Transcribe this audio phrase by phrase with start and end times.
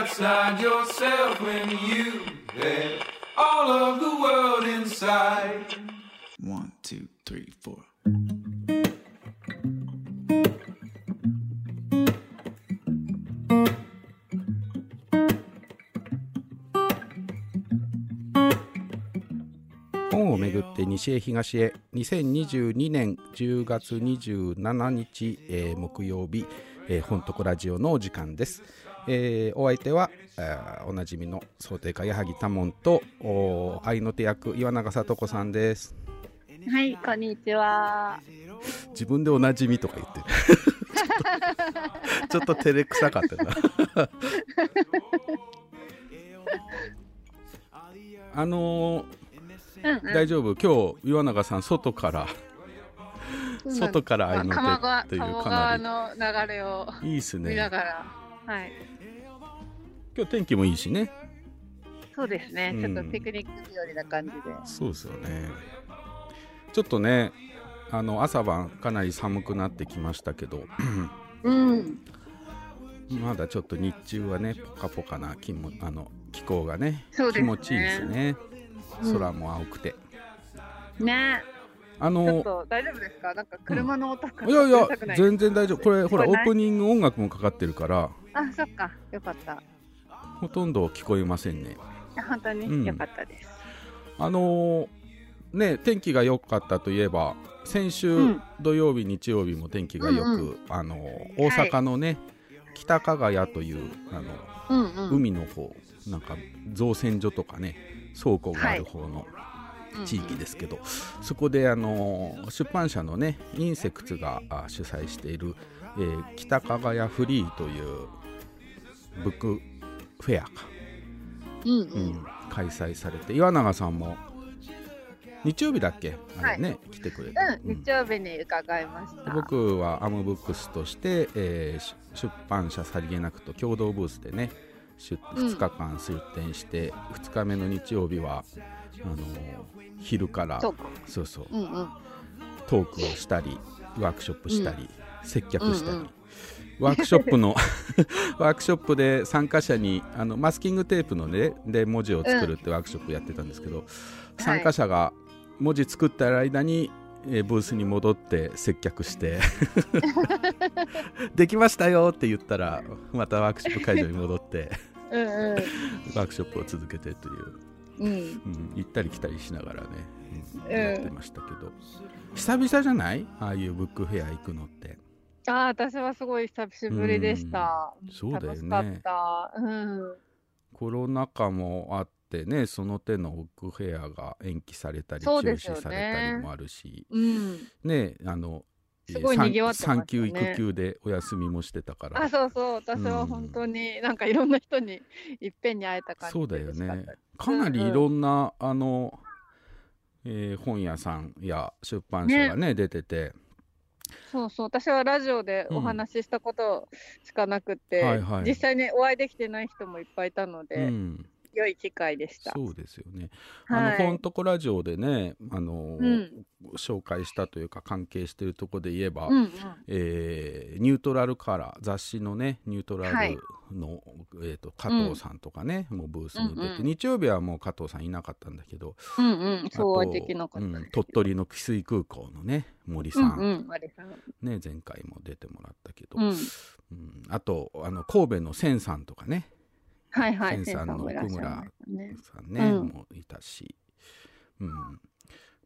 [0.00, 2.22] outside yourself when you
[2.54, 3.04] had
[3.36, 5.74] all of the world inside?
[6.42, 7.76] One, two, three, four.
[20.10, 26.46] 本をめぐって西へ東へ2022年10月27日、えー木曜日、
[26.88, 28.62] えー、本とこラジオのお時間です、
[29.06, 35.94] えーお相手は、えーおなじみの想定家矢作多門とお愛の手役岩永聡子さんです。
[36.70, 38.20] はい、こんにちは。
[38.90, 40.24] 自分でおなじみとか言ってる。
[42.28, 43.50] ちょっと照れくさかったな。
[48.34, 49.06] あのー
[49.82, 50.14] うん、うん。
[50.14, 50.54] 大丈夫？
[50.54, 52.26] 今日岩永さん外から
[53.64, 54.60] うん外から愛の手
[55.06, 55.82] っていう川かなり。
[55.82, 56.08] の
[56.46, 58.06] 流れをいいっす見なねがら、
[58.46, 58.72] はい。
[60.16, 61.12] 今日天気もいいしね。
[62.14, 62.72] そうですね。
[62.74, 62.80] うん。
[62.94, 64.40] ちょっとピクニック日和な感じで。
[64.64, 65.48] そうですよね。
[66.72, 67.32] ちょっとね
[67.90, 70.64] あの朝晩かなり寒くなってきましたけど。
[71.42, 71.98] うん。
[73.20, 77.04] まだちょっと日中はねポカポカな気もあの気候がねね。
[77.32, 78.36] 気持ちいいですね。
[79.02, 79.12] うん。
[79.14, 79.94] 空も青くて、
[80.98, 81.42] ね。
[81.98, 83.34] あのと大丈夫ですか？
[83.34, 85.82] なんか車の音がいやいや全然大丈夫。
[85.82, 88.10] これほらオープニング音楽もかかってるから。
[88.32, 88.90] あ、そっか。
[89.10, 89.62] よかった。
[90.40, 91.76] ほとんど聞こえませんね。
[92.16, 92.84] あ本当に、うん。
[92.84, 93.48] よかったです。
[94.18, 94.88] あのー
[95.52, 98.42] ね天気が良かったといえば先週うん。
[98.60, 100.56] 土曜日、日曜日も天気が良く、うん。
[100.68, 101.00] あのー
[101.36, 102.16] 大阪のね、
[102.74, 104.22] 北加賀屋というあの、
[104.70, 105.16] うんうん。
[105.16, 105.74] 海の方
[106.08, 106.36] なんか
[106.72, 107.76] 造船所とかね
[108.20, 109.26] 倉庫がある方の
[110.06, 110.78] 地域ですけど、
[111.20, 115.54] そこであのー出版社のねインセクツがあ主催している、
[115.98, 118.06] えー北加賀屋フリーという
[119.24, 119.60] ブック
[120.20, 120.50] フェアか。
[121.64, 122.06] うんううん。
[122.12, 123.32] ん、開催されて。
[123.32, 124.16] 岩永さんも
[125.44, 126.16] 日曜日だっけ？
[126.42, 129.30] あれね、来てくれて、うん、日曜日に伺いました。
[129.32, 134.50] 僕はアムブックスとして、えーし出版社さりげなくと共同ブースでね
[134.98, 135.46] 出うん。
[135.46, 138.44] 2日間出展して、2日目の日曜日は
[139.04, 139.22] あのー
[139.98, 140.84] 昼からそうか。
[141.06, 141.46] そうそう。
[141.50, 141.88] うんうん。
[142.66, 143.58] トークをしたり
[143.98, 144.88] ワークショップしたり、
[145.24, 146.10] 接客したり、うんうん
[146.80, 147.54] ワークショップの
[148.38, 153.84] ワークショップで参加者にあのマスキングテープのねで文字を作るってワークショップやってたんですけど、
[154.38, 155.12] 参加者が
[155.58, 156.90] 文字作ってる間に、
[157.28, 159.40] えーブースに戻って接客して
[161.34, 162.82] できましたよって言ったら
[163.12, 164.70] またワークショップ会場に戻って
[165.10, 165.26] うんう
[166.14, 167.34] ワークショップを続けてという、
[168.04, 168.06] ん。
[168.06, 168.12] うん。
[168.12, 169.88] うん、行ったり来たりしながらね、
[170.68, 170.72] うんうん。
[170.72, 171.72] やってましたけど。
[172.34, 173.26] 久々じゃない？
[173.40, 174.96] ああいうブックフェア行くのって
[175.46, 177.94] ああ、私はすごい久しぶりでした。
[178.12, 179.52] そうだよ楽しかっねた。
[179.56, 180.16] うん。
[180.72, 185.78] コロナ禍もあってねその手のブックフェアが延期されたり中そうですよね。
[185.80, 187.06] 止されたりもあるし。
[187.10, 187.58] うん。
[187.84, 188.64] ねあの
[189.08, 189.96] すごい賑わってましたね。
[189.96, 192.22] 産休育休でお休みもしてたから。
[192.22, 192.74] あ、そうそう。
[192.74, 195.02] 私は本当になんかいろんな人に
[195.40, 197.04] いっぺんに会えた感じそうだよ嬉しかっね
[197.36, 199.18] たかなりいろんな、あの、
[200.24, 202.74] えー本屋さんや出版社がね。
[202.74, 203.32] 出てて
[204.32, 204.66] そうそう。
[204.66, 206.88] 私はラジオでお話ししたこと
[207.22, 208.44] しかなくて、はいはい。
[208.44, 212.52] 実際にお会いできてない人もいっぱいいたので、うん良い機会でした。
[212.52, 213.30] そうですよね。
[213.66, 216.46] はいあのフォントコラジオでね、あの、うん
[216.76, 219.52] 紹介したというか関係しているところで言えば、うんうん。
[219.88, 223.42] えーニュートラルカラー雑誌のねニュートラはいル
[223.78, 224.02] の、
[224.42, 229.70] えー、と加藤さんとかね、もうブースに出て、うんうん日曜日はもう加藤さんいなかったんだけどうんうん。
[229.70, 230.88] そうはできなかったうん。
[230.92, 233.66] 鳥取の汽水空港のね森さ、うんんうん。
[233.66, 234.10] マリさん。
[234.42, 236.28] ね前回も出てもらったけど、うん。
[236.28, 239.48] うんあとあの神戸の千さんとかね
[240.10, 240.64] はいはい。
[240.64, 242.16] 千さんのもいらっしゃいましたね。
[242.22, 242.88] さんね、うん。
[242.88, 243.74] もいたし、
[244.60, 244.70] うん、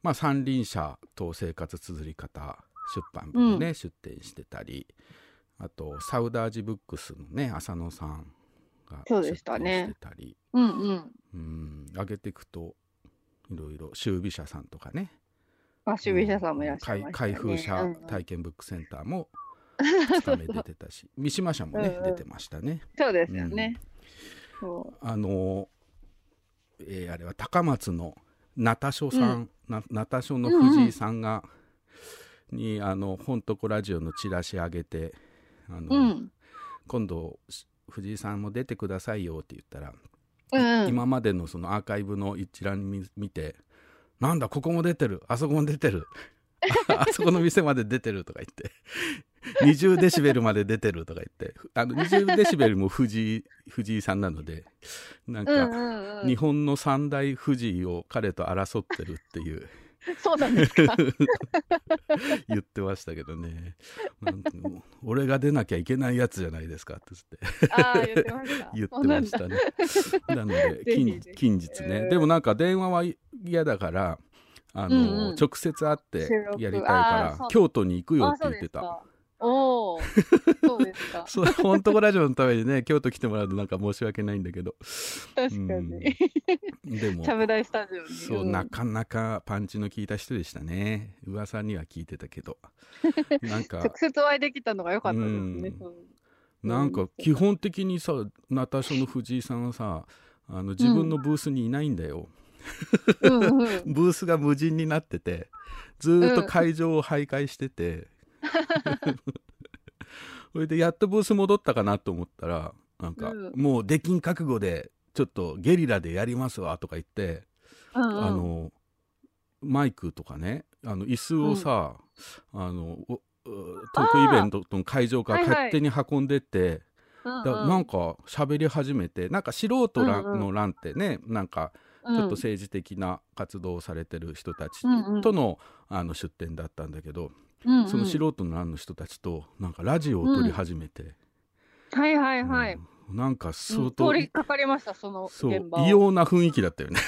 [0.03, 2.59] まあ三輪車と生活綴り方
[2.95, 4.87] 出版部もね、出展してたり
[5.59, 8.27] あとサウダージブックスのね浅野さん
[8.89, 10.37] が出展してたり。
[10.53, 11.13] うんうん。
[11.35, 11.87] うん。
[11.93, 12.75] 上げていくと
[13.51, 15.11] いろいろ修美社さんとかね。
[15.85, 17.33] あ、守備者さんもいらっしゃいましたね。
[17.33, 18.07] 開封者うんうん。
[18.07, 19.29] 体験ブックセンターも
[19.79, 22.05] 2日目出てたし三島社もね、 うんうん。
[22.05, 22.81] 出てましたね。
[22.97, 23.77] そうですよね。
[23.81, 23.94] そ
[25.01, 25.69] あの
[26.81, 28.15] えーあれは高松の
[28.57, 31.43] ナタ書さん、なナタ書の藤井さんが、
[32.53, 35.13] にあの本とこラジオのチラシ上げて
[35.69, 35.99] あの、う。
[35.99, 36.33] うん。
[36.87, 39.93] 今度し藤井さんも出てくださいよって言ったら、
[40.53, 40.89] うんうん。
[40.89, 43.57] 今までのそのアーカイブの一覧見見て
[44.21, 46.07] なんだここも出てるあそこも出てる
[46.89, 48.73] あ あそこの店まで出てるとか言って
[49.63, 51.55] 20デシベルまで出てるとか言って。
[51.75, 54.65] あの20デシベルも藤井藤井さんなので
[55.27, 56.25] なんか。
[56.27, 59.69] 日本の三大藤井を彼と争ってるっていう。
[60.19, 60.97] そうなんですか。
[62.49, 63.77] 言ってましたけどね。
[65.03, 68.25] 俺が出なきゃいけないやつじゃないですかって言って
[68.75, 69.49] 言ってました。
[69.49, 69.57] ね。
[70.29, 72.09] なので近近日ね、うん。
[72.11, 73.05] でもなんか電話は
[73.45, 74.19] 嫌だから
[74.75, 75.37] あの、うんうん。
[75.37, 79.03] 直接会ってやりたいから京都に行くよあって言ってた。
[79.47, 80.01] おお、
[80.65, 81.25] そうですか。
[81.29, 84.75] そう本当ラジオのためにね京都来てもらうとなんか申し訳ないんだけど。
[85.35, 86.17] 確かに。
[86.85, 87.25] でも。
[87.25, 88.09] ちゃぶ台スタジオに。
[88.09, 88.51] そう、ん。
[88.51, 91.15] なかなかパンチの効いた人でしたね。
[91.27, 92.57] 噂には聞いてたけど。
[93.43, 93.81] なんか。
[93.81, 95.73] 直接お会いできたのが良かったですね。
[96.63, 96.69] うん。
[96.69, 98.15] なんか基本的にさ
[98.49, 100.07] ナタショの藤井さんはさ
[100.49, 102.29] あの自分のブースにいないんだよ、
[103.21, 103.59] うんうん。
[103.93, 105.51] ブースが無人になってて
[105.99, 108.09] ずーっと会場を徘徊してて、
[110.53, 113.53] それでやっとブース戻ったかなと思ったらなんか、うん。
[113.55, 117.43] もう出禁覚悟でちょっとゲリラでやりますわとか言って、
[117.95, 118.25] うんうん。
[118.25, 118.73] あの
[119.61, 121.97] マイクとかねあの椅子をさ、
[122.53, 125.73] あのおトークイベントの会場からはいはい。
[125.73, 126.83] 勝手に運んでって、
[127.25, 127.45] うんうん。
[127.45, 131.73] だなんか喋り始めてなんか素人の欄ってね、なんか
[132.07, 135.21] ちょっと政治的な活動をされてる人たちうんうん。
[135.23, 135.59] との,、
[135.89, 137.33] あの出展だったんだけど、
[137.67, 137.89] うんうん。
[137.89, 141.15] その素人の欄の人たちとなんかラジオを撮り始めて、
[141.93, 142.75] はいはいはい。
[142.75, 143.17] うん。
[143.17, 143.91] なんかう相ん。
[143.93, 145.31] 当、通りかかりました、その。
[145.87, 147.01] 異様な雰囲気だったよね。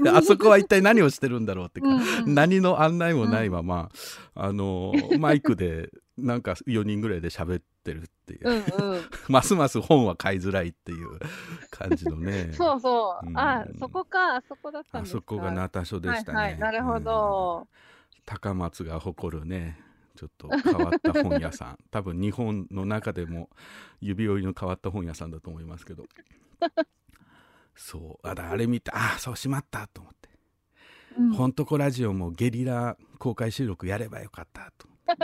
[0.12, 2.34] あそこは一体何をしてるんだろうってか、うんうん。
[2.34, 3.90] 何の案内もないまま、
[4.34, 9.04] あのマイクでなんか4人ぐらいで喋ってるっていう、うんうん。
[9.28, 11.18] ますます本は買いづらいっていう
[11.70, 12.52] 感じのね。
[12.52, 13.26] そうそう。
[13.26, 13.30] う。
[13.30, 13.38] ん。
[13.38, 15.18] あ、そこか、あそこだったんあですか。
[15.20, 17.58] そこがナタ書でしたね、はいはい、なるほど。
[17.60, 17.80] うん
[18.30, 19.76] 高松が誇るね
[20.14, 21.78] ちょっと変わった本屋さん。
[21.90, 23.50] 多分日本の中でも
[24.00, 26.04] 指折りの変わった本屋さんだと思いますけど。
[27.74, 28.28] そう。
[28.28, 30.28] あだあれ見てあそうしまったと思って。
[31.18, 31.32] うん。
[31.32, 35.18] ほんとこラジオもゲリラ公開収録やればよかったと やっ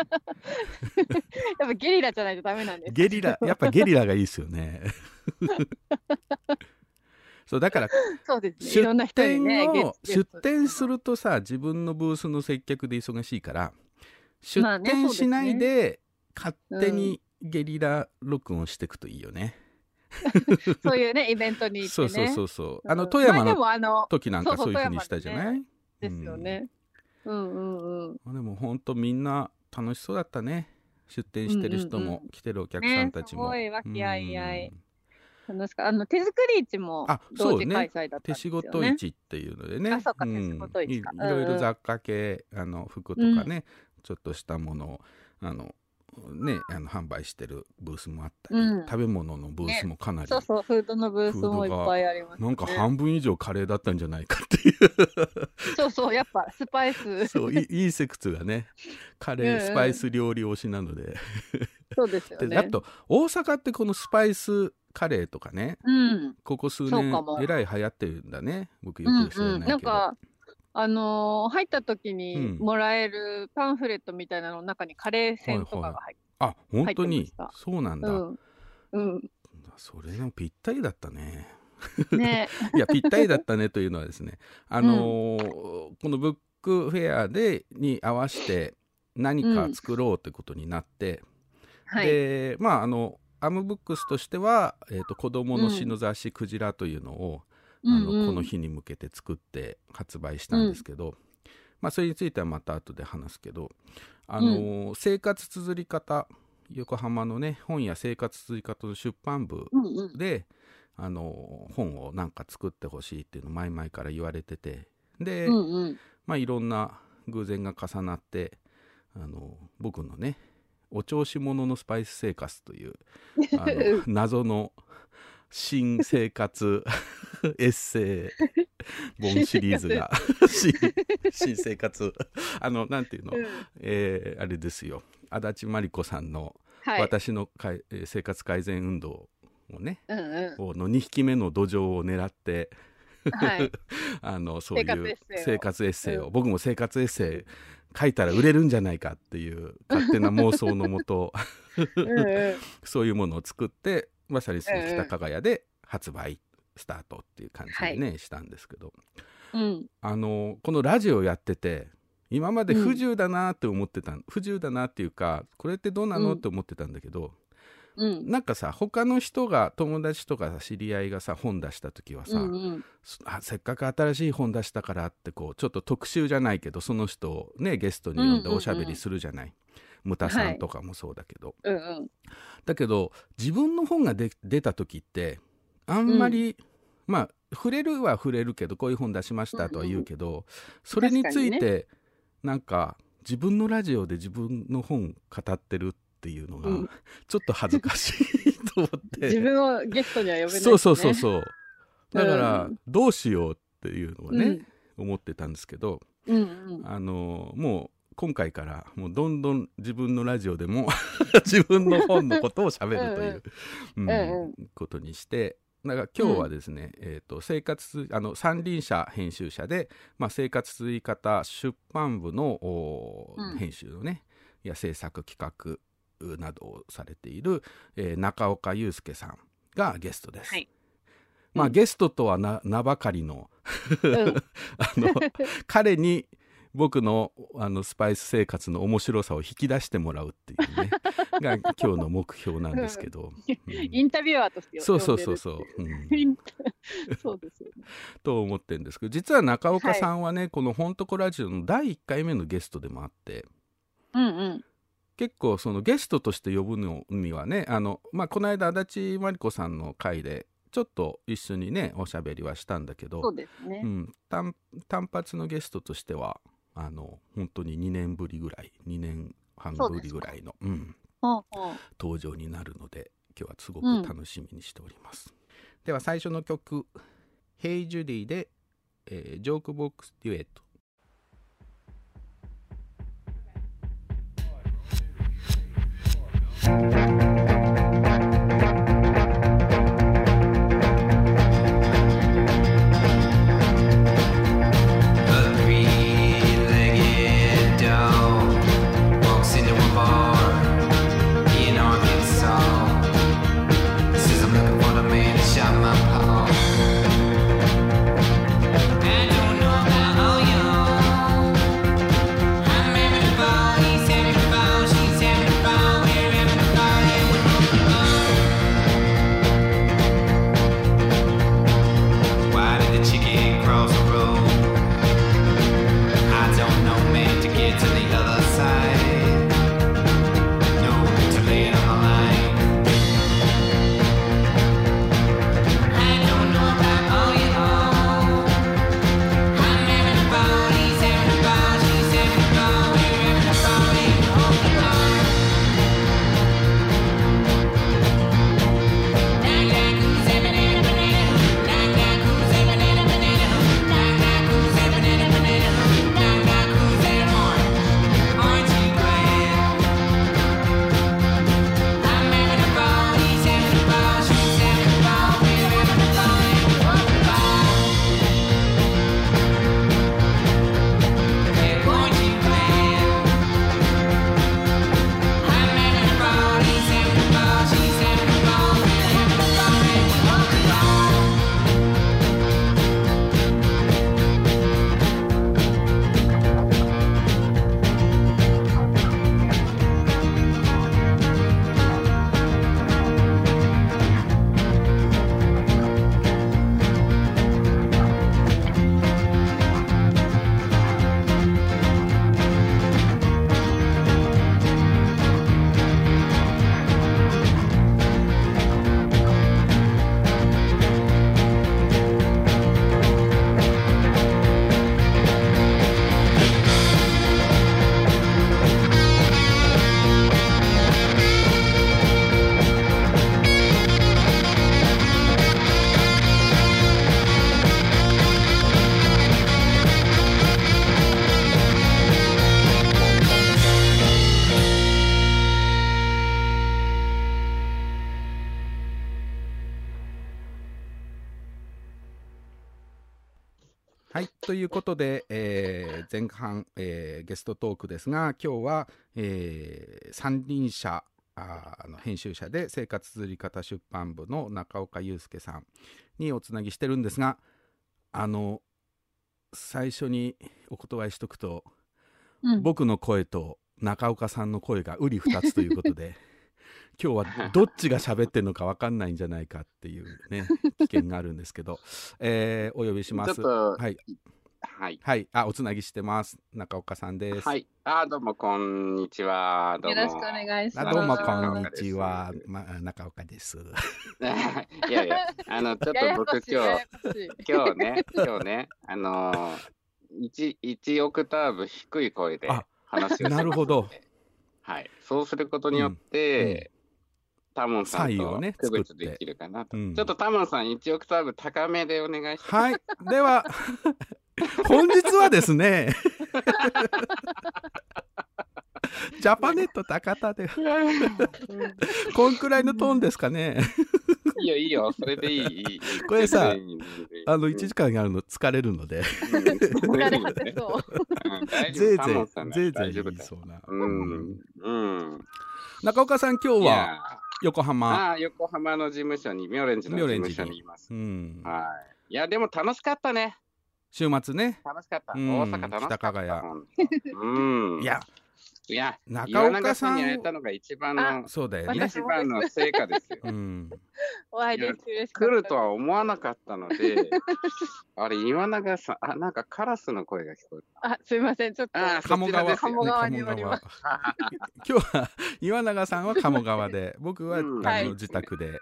[1.59, 2.93] ぱゲリラじゃないとダメなんです。
[2.93, 4.83] ゲリラやっぱゲリラがいいですよね
[7.47, 7.89] そうだから
[8.27, 8.83] そうですね。
[8.83, 13.73] いろんな出人にね、店をゲ出店するとさ自分のブースの接客で忙しいから
[14.41, 16.01] 出店しないで
[16.35, 19.55] 勝手うにゲリラ録音していくといいよね。
[20.83, 22.05] そういうね、イベントに行ってね。
[22.05, 22.81] そうそうそうそう。
[22.85, 23.45] うんあの富山
[23.79, 25.63] の時なんかそういうふうにしたじゃない？
[26.01, 26.69] ですよね。
[27.25, 28.21] うんうんうん。
[28.25, 30.73] うんでも本当みんな楽しそうだったね。
[31.09, 33.53] 出店してる人も来てるお客さんたちも。
[33.53, 34.83] ねすごい和気あいあいうん
[35.49, 38.91] 楽しかあの手作り市もあそう同時ね開催だったん手仕ですよね。
[38.93, 39.93] 事市っていうのでね。
[39.93, 43.65] あそうかん手仕事市かいいろいうんうんろ雑貨系あの服とかね、
[44.03, 45.01] ちょっとしたものを
[45.41, 45.75] あの
[46.33, 52.47] ねあの販売してるブースもあったり、うん食べ物のブースもかなり、そうそう、フードのブースもいっぱいあります、ね。
[52.47, 54.75] なんか半分以上カレーだったんじゃないかっていう
[55.77, 57.27] そうそう、やっぱスパイス。
[57.27, 58.67] そういいいセクツがね
[59.19, 61.17] カレー、うんうんスパイス料理推しなので
[61.95, 62.49] そうですよね。
[62.49, 65.77] であと大阪ってこのスパイスカレーとかね。
[65.85, 66.35] うん。
[66.43, 68.71] ここ数年えらい流行ってるんだね。
[68.83, 69.61] 僕ようんく知らうん。
[69.61, 70.17] ないけど、なんか、
[70.73, 72.59] あのー入った時にうん。
[72.59, 78.39] もらえるパンフレットみたいなのの中にカレー線とかが入って、あ本当入にってましたそうなんだ、うん。
[78.93, 79.31] うん。
[79.77, 81.47] それもぴったりだったね。
[82.13, 82.49] ね。
[82.75, 84.39] いやぴったりだったねというのはですね。
[84.71, 88.75] あのーこのブックフェアでに合わせて
[89.15, 91.23] 何か作ろうってことになって、
[91.85, 92.07] はい。
[92.07, 97.43] でまああのアムブックスとしては、えー、と子供の詩の雑誌「クジラ」というのを、
[97.85, 101.15] あのうんうんこの日に向けて作って発売したんですけど、
[101.81, 103.71] まあ、それについてはまた後で話すけど、
[104.27, 106.27] あの生活綴り方
[106.73, 110.19] 横浜のね本や生活綴り方の出版部うんうん。
[110.19, 110.47] で、
[110.97, 114.89] あの本をなんか作ってほしいっていうのを前々から言われてて
[115.21, 115.99] で、うんうん。
[116.27, 116.99] まあ、いろんな
[117.29, 118.59] 偶然が重なって
[119.15, 120.37] あの僕のね
[120.91, 122.95] お調子者のスパイス生活という
[123.59, 124.73] あの謎の
[125.51, 126.85] 新生活
[127.59, 128.33] エッセ
[129.21, 130.11] イ本シリーズが
[130.49, 130.73] 新
[131.31, 132.13] 新生活
[132.61, 133.47] あのなんていうの、うん
[133.81, 137.01] えーあれですよ足立真理子さんのはい。
[137.01, 139.29] 私のかい、えー生活改善運動
[139.73, 140.63] をねうんうん。
[140.71, 142.71] をの2匹目の土壌を狙って
[143.33, 143.73] はい。
[144.23, 147.51] あのそういう生活エッセイを、うん僕も生活エッセイ
[147.99, 151.33] 書いたら売れるんじゃないかっていう勝手な妄想のもと
[151.77, 152.55] うんうん。
[152.85, 156.41] そういうものを作ってまさにその北加賀屋で発売
[156.77, 158.93] スタートっていう感じでね、したんですけど
[159.55, 159.87] うん。
[160.01, 161.89] あのこのラジオやってて
[162.29, 167.33] 今まで不自由だなって思ってた、不自由だなっていうかこれってどうなの、うんって思ってたんだけど
[167.97, 168.31] うん。
[168.31, 172.85] なんかさ他の人が友達とかさ知り合いがさ本出した時はさ、うんうん。
[173.25, 178.57] あせっかく新しい本出したからってこうちょっと特集じゃないけどその人をねゲストに呼んでうんうんうん。
[178.59, 179.53] おしゃべりするじゃない、
[180.05, 182.11] ムタさんとかもそうだけど、うんうん。
[182.65, 185.39] だけど自分の本がで出た時って
[185.87, 186.57] あんまり、
[187.07, 190.45] まあ触れるは触れるけどこういう本出しましたとは言うけど、
[190.83, 191.87] それについて
[192.43, 196.91] なんか自分のラジオで自分の本語ってるっていうのがうん。
[197.29, 200.61] ちょっと恥ずかしいと思って、自分をゲストには呼べない、ね。
[200.61, 201.45] そうそうそうそう。
[202.13, 202.79] だからうん。
[202.87, 204.67] どうしようっていうのはね、うん。
[204.99, 206.43] 思ってたんですけどうんう
[206.81, 206.83] ん。
[206.85, 210.89] あのもう今回からもうどんどん自分のラジオでも
[211.45, 213.43] 自分の本のことをしゃべるという
[213.97, 214.45] うんうん。
[214.51, 223.59] うことにしてだから今日はですね、えー、と生活あの三輪車編集者で、まあ、生活続き方出版部の、おうん。
[223.59, 224.25] 編集のね
[224.65, 225.79] や制作企画
[226.21, 227.63] などをされている、
[227.97, 229.39] えー中岡祐介さん
[229.75, 230.51] がゲストです。
[230.51, 230.69] はい。
[231.55, 231.73] まあ、うん。
[231.73, 233.51] ゲストとはな名ばかりの
[234.03, 234.37] うん。
[234.79, 235.15] あの
[235.67, 236.27] 彼に
[236.75, 240.91] 僕のあのスパイス生活の面白さを引き出してもらうっていうね
[241.41, 243.89] が今日の目標なんですけど、うん。
[243.91, 245.01] インタビュアーとしてそう。
[245.01, 245.37] そうそうう。
[245.39, 246.37] そう、うん。
[247.17, 247.85] そうですよね。
[248.23, 253.47] と思ってるんですけど実は中岡さんはね、この「ほんとこラジオ」の第1回目のゲストでもあって。
[254.13, 254.65] うんうん。
[255.17, 263.81] 結構そのゲストとして呼ぶのにはねあの、まあ、この間足立真理子さんの回でちょっと一緒にねおしゃべりはしたんだけどそうですね。
[263.83, 263.87] う。
[263.87, 264.55] ん、単
[264.89, 266.41] 単発のゲストとしては
[266.75, 275.35] あの本当に2年ぶりぐらい2年半ぶりぐらいの、うん、ほうほう登場になるので今日はすごくうん楽しみにしております、
[275.85, 276.87] では最初の曲
[277.63, 278.49] 「Hey Judy で」
[279.09, 280.63] えージョークボックスデュエット」
[444.57, 455.67] い、ということで、えー前半、えーゲストトークですが今日は、えー三輪車あーの編集者で生活綴り方出版部の中岡祐介さん
[456.19, 457.37] におつなぎしてるんですが
[458.13, 458.63] あの
[459.53, 460.35] 最初に
[460.71, 461.65] お断りしとくと
[462.43, 462.63] うん。
[462.63, 466.15] 僕の声と中岡さんの声が瓜二つということで
[467.03, 470.47] 今日はどっちが喋ってるのか分かんないんじゃないかっていうね
[470.79, 471.79] 危険があるんですけど、
[472.19, 473.43] えーお呼びします。
[473.43, 473.97] はい
[474.79, 475.01] はい。
[475.03, 477.67] はいあおつなぎしてます中岡さんです、はい。
[477.85, 479.79] あー、どうも、こんにちは。
[479.81, 479.99] どうも。
[479.99, 480.89] よろしくお願いします。
[480.89, 483.57] あどうも中こんにちは、ま、中岡です
[484.91, 485.17] いやいや、
[485.49, 493.89] あの、 ちょっと僕今日、今日ね、今日ね、あのー、1、一オクターブ低い声であ話をするなるほど。
[494.61, 494.91] はい。
[495.01, 496.71] そうすることによって、
[497.55, 499.75] タモンさんと区別できるかなと。
[499.75, 502.55] うんちょっとタモンさん1オクターブ高めでお願いします。
[502.55, 502.77] はい
[503.09, 503.43] では
[504.69, 505.95] 本日はですね
[509.21, 510.49] ジャパネット高田で
[512.15, 513.59] こんくらいのトーンですかね
[514.39, 514.93] いいよ、いいよ。
[514.93, 515.41] それでいい。
[515.41, 516.55] い いこれさ
[517.27, 518.99] あの1時間やるの疲れるので
[519.33, 521.47] うん疲れ果てそう。
[521.47, 524.41] ぜいぜいぜいぜいいそうな、うん。
[524.59, 525.25] うん。
[525.83, 530.93] 中岡さん今日は横浜ああ、横浜の事務所に、妙蓮寺の事務所にいます。
[530.93, 531.69] うんは
[532.09, 532.13] い。
[532.13, 533.37] いや、でも楽しかったね。
[533.97, 535.15] 週末ね楽しかった。
[535.17, 536.43] うん大阪楽しかった。
[537.19, 537.83] うん。
[537.83, 537.99] いや、
[538.69, 543.21] いや、中岡さん岩永に会えたのが一番の、そうだよね一番の成果ですよ。
[543.23, 543.71] うん
[544.31, 545.11] お会いでき。
[545.11, 547.09] 来るとは思わなかったので、
[547.97, 551.55] あれ、岩永さん、あ、なんかカラスの声が聞こえあ、すいません。
[551.55, 551.81] ちょっと。
[552.07, 553.65] 鴨川鴨川におります
[554.69, 555.11] 今日は
[555.41, 558.61] 岩永さんは鴨川で僕は、うんあのはい自宅で、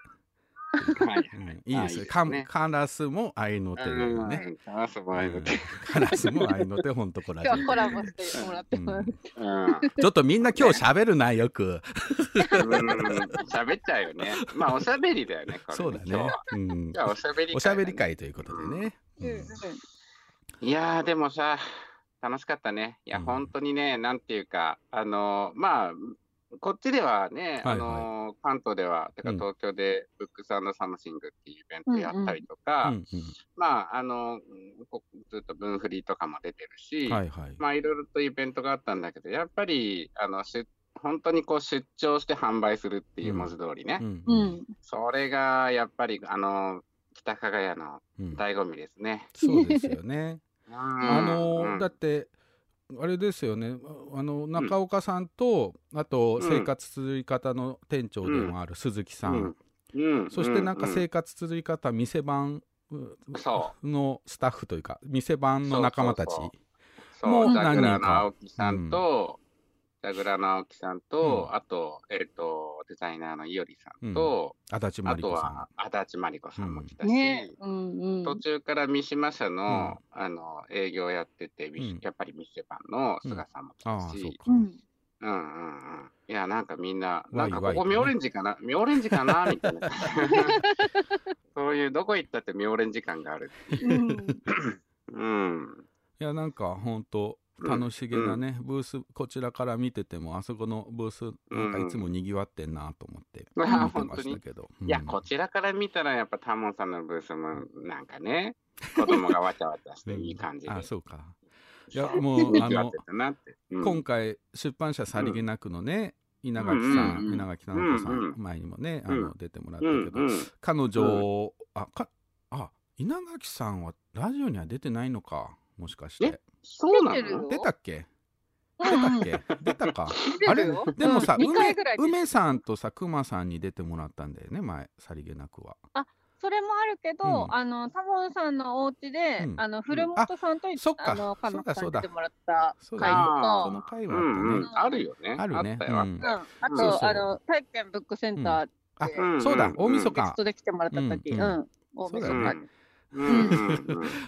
[0.76, 1.30] はい。
[1.34, 1.62] うん。
[1.64, 2.24] いいです。
[2.26, 2.44] ね。
[2.48, 5.52] カラスも愛の手うんね、カラスもああいうので。
[5.92, 11.80] カラスも愛の手ほんとこら今日はコラボしてもらってちょっとみんな今日喋るなよく。
[13.52, 14.32] 喋っちゃうよね。
[14.54, 16.30] まあ、おしゃべりだよね、そうだね。
[16.52, 16.92] うん。
[16.92, 18.94] じ、ゃあ、おしゃべりおしゃべり会ということでね、
[20.60, 21.58] いやー、でもさ、
[22.20, 22.98] 楽しかったね。
[23.04, 23.24] いや、うん。
[23.24, 25.92] 本当にね、なんていうか、あのーまあ、
[26.60, 27.74] こっちではね、はいはい。
[27.74, 29.36] あのー関東では、てかうん。
[29.36, 33.04] 東京で、ブックスサムシングっていうイベントやったりとか、うん。
[33.56, 34.40] まあ、あの
[35.30, 44.46] ずっと文フリとかも出てるし、うん、はいはい、まあ、いろいろとイベントがあったんだけど、やっぱり、あの、し本当にこう出張して販売するっていう文字通りね、うんううん。
[44.56, 44.64] ん。
[44.80, 46.82] それがやっぱり、あのー
[47.16, 48.34] 北加賀屋のうん。
[48.34, 49.28] 醍醐味ですね。
[49.34, 50.40] そうですよね。
[50.72, 50.74] あ
[51.20, 52.26] あのだって
[53.00, 53.76] あれですよね。
[54.12, 56.48] あの中岡さんと、あとうん。
[56.48, 59.56] 生活続き方の店長でもある鈴木さん、
[60.30, 60.94] そしてなんかうん。
[60.94, 62.62] 生活続き方店番
[63.82, 66.32] のスタッフというか店番の仲間たち
[67.22, 68.20] も何人か。
[68.20, 69.40] 青木さんと、
[70.04, 77.50] ジャグラーの青木さんと、うんあと、えっ、と、デザイナーのいおりさんと、足立真あと理子さは足立真理子さんも来たし、ね。
[77.58, 78.24] うんうん。
[78.24, 84.56] 途中から三島社の,、あの営業やってて、みうんやっぱり店番の菅さんも来んあたし、あそうかうん。
[85.20, 86.10] うんうんうん。
[86.28, 89.88] いや、なんかみんな、なんかここ妙蓮寺かな妙蓮寺かなみたいな。
[91.56, 94.00] そういう、どこ行ったって妙蓮寺感があるっていう。
[94.00, 94.26] うん。
[95.12, 95.84] うん。
[96.20, 105.06] いやなんか本当楽しげなね、ブースこちらから見ててもあそこのブースなんかいつもにぎわってんなと思って うん見てましたけど、いや、うん。
[105.06, 108.56] こちらから見たら、やっぱタモンさんのブースも、なんかね、
[108.96, 110.72] 子供がわちゃわちゃしていい感じで。
[110.72, 111.24] あそうか。
[111.88, 112.92] いや もうあの。
[113.70, 113.84] うん。
[113.84, 120.28] 今回出版社さりげなくのね、稲垣さん、うんうんうん稲垣直子さん、うんうん前にもねあの、うん出てもらったけど、うん。
[120.28, 120.38] うん。
[120.60, 122.08] 彼女、あか
[122.50, 126.26] あ稲垣さんはラジオには出てないのかもしかして。
[126.26, 126.40] え？
[126.64, 127.48] そうなの？
[127.48, 128.06] 出たっけ？
[128.80, 129.20] うん。
[129.20, 129.54] 出たっけ？
[129.62, 130.08] 出たか？
[130.48, 130.64] あれ？
[130.64, 135.76] でもさ、うん梅梅さんとさ熊さんに出てもらったんだよね前さりげなくは。
[136.40, 137.54] それもあるけど、うん。
[137.54, 139.60] あのタモンさんのお家で、うん。
[139.60, 141.12] あの古本さんと、そっか。
[141.12, 142.00] あのカナさそうだ。
[142.00, 144.70] んに出てもらった回とあその回はうあったね、んうん。
[144.74, 145.36] あるよね。
[145.38, 145.78] あるね。
[145.80, 146.20] あうん。
[146.22, 147.08] あとそうそう。
[147.08, 148.68] あの体験ブックセンター
[149.18, 149.42] うん。
[149.42, 149.66] そうだ。
[149.66, 149.74] うん。
[149.76, 150.22] 大晦日。
[150.22, 151.40] ゲストで来てもらった時、ううん。
[151.60, 152.28] ん、大晦日。
[152.28, 152.60] ねうんうんうんなど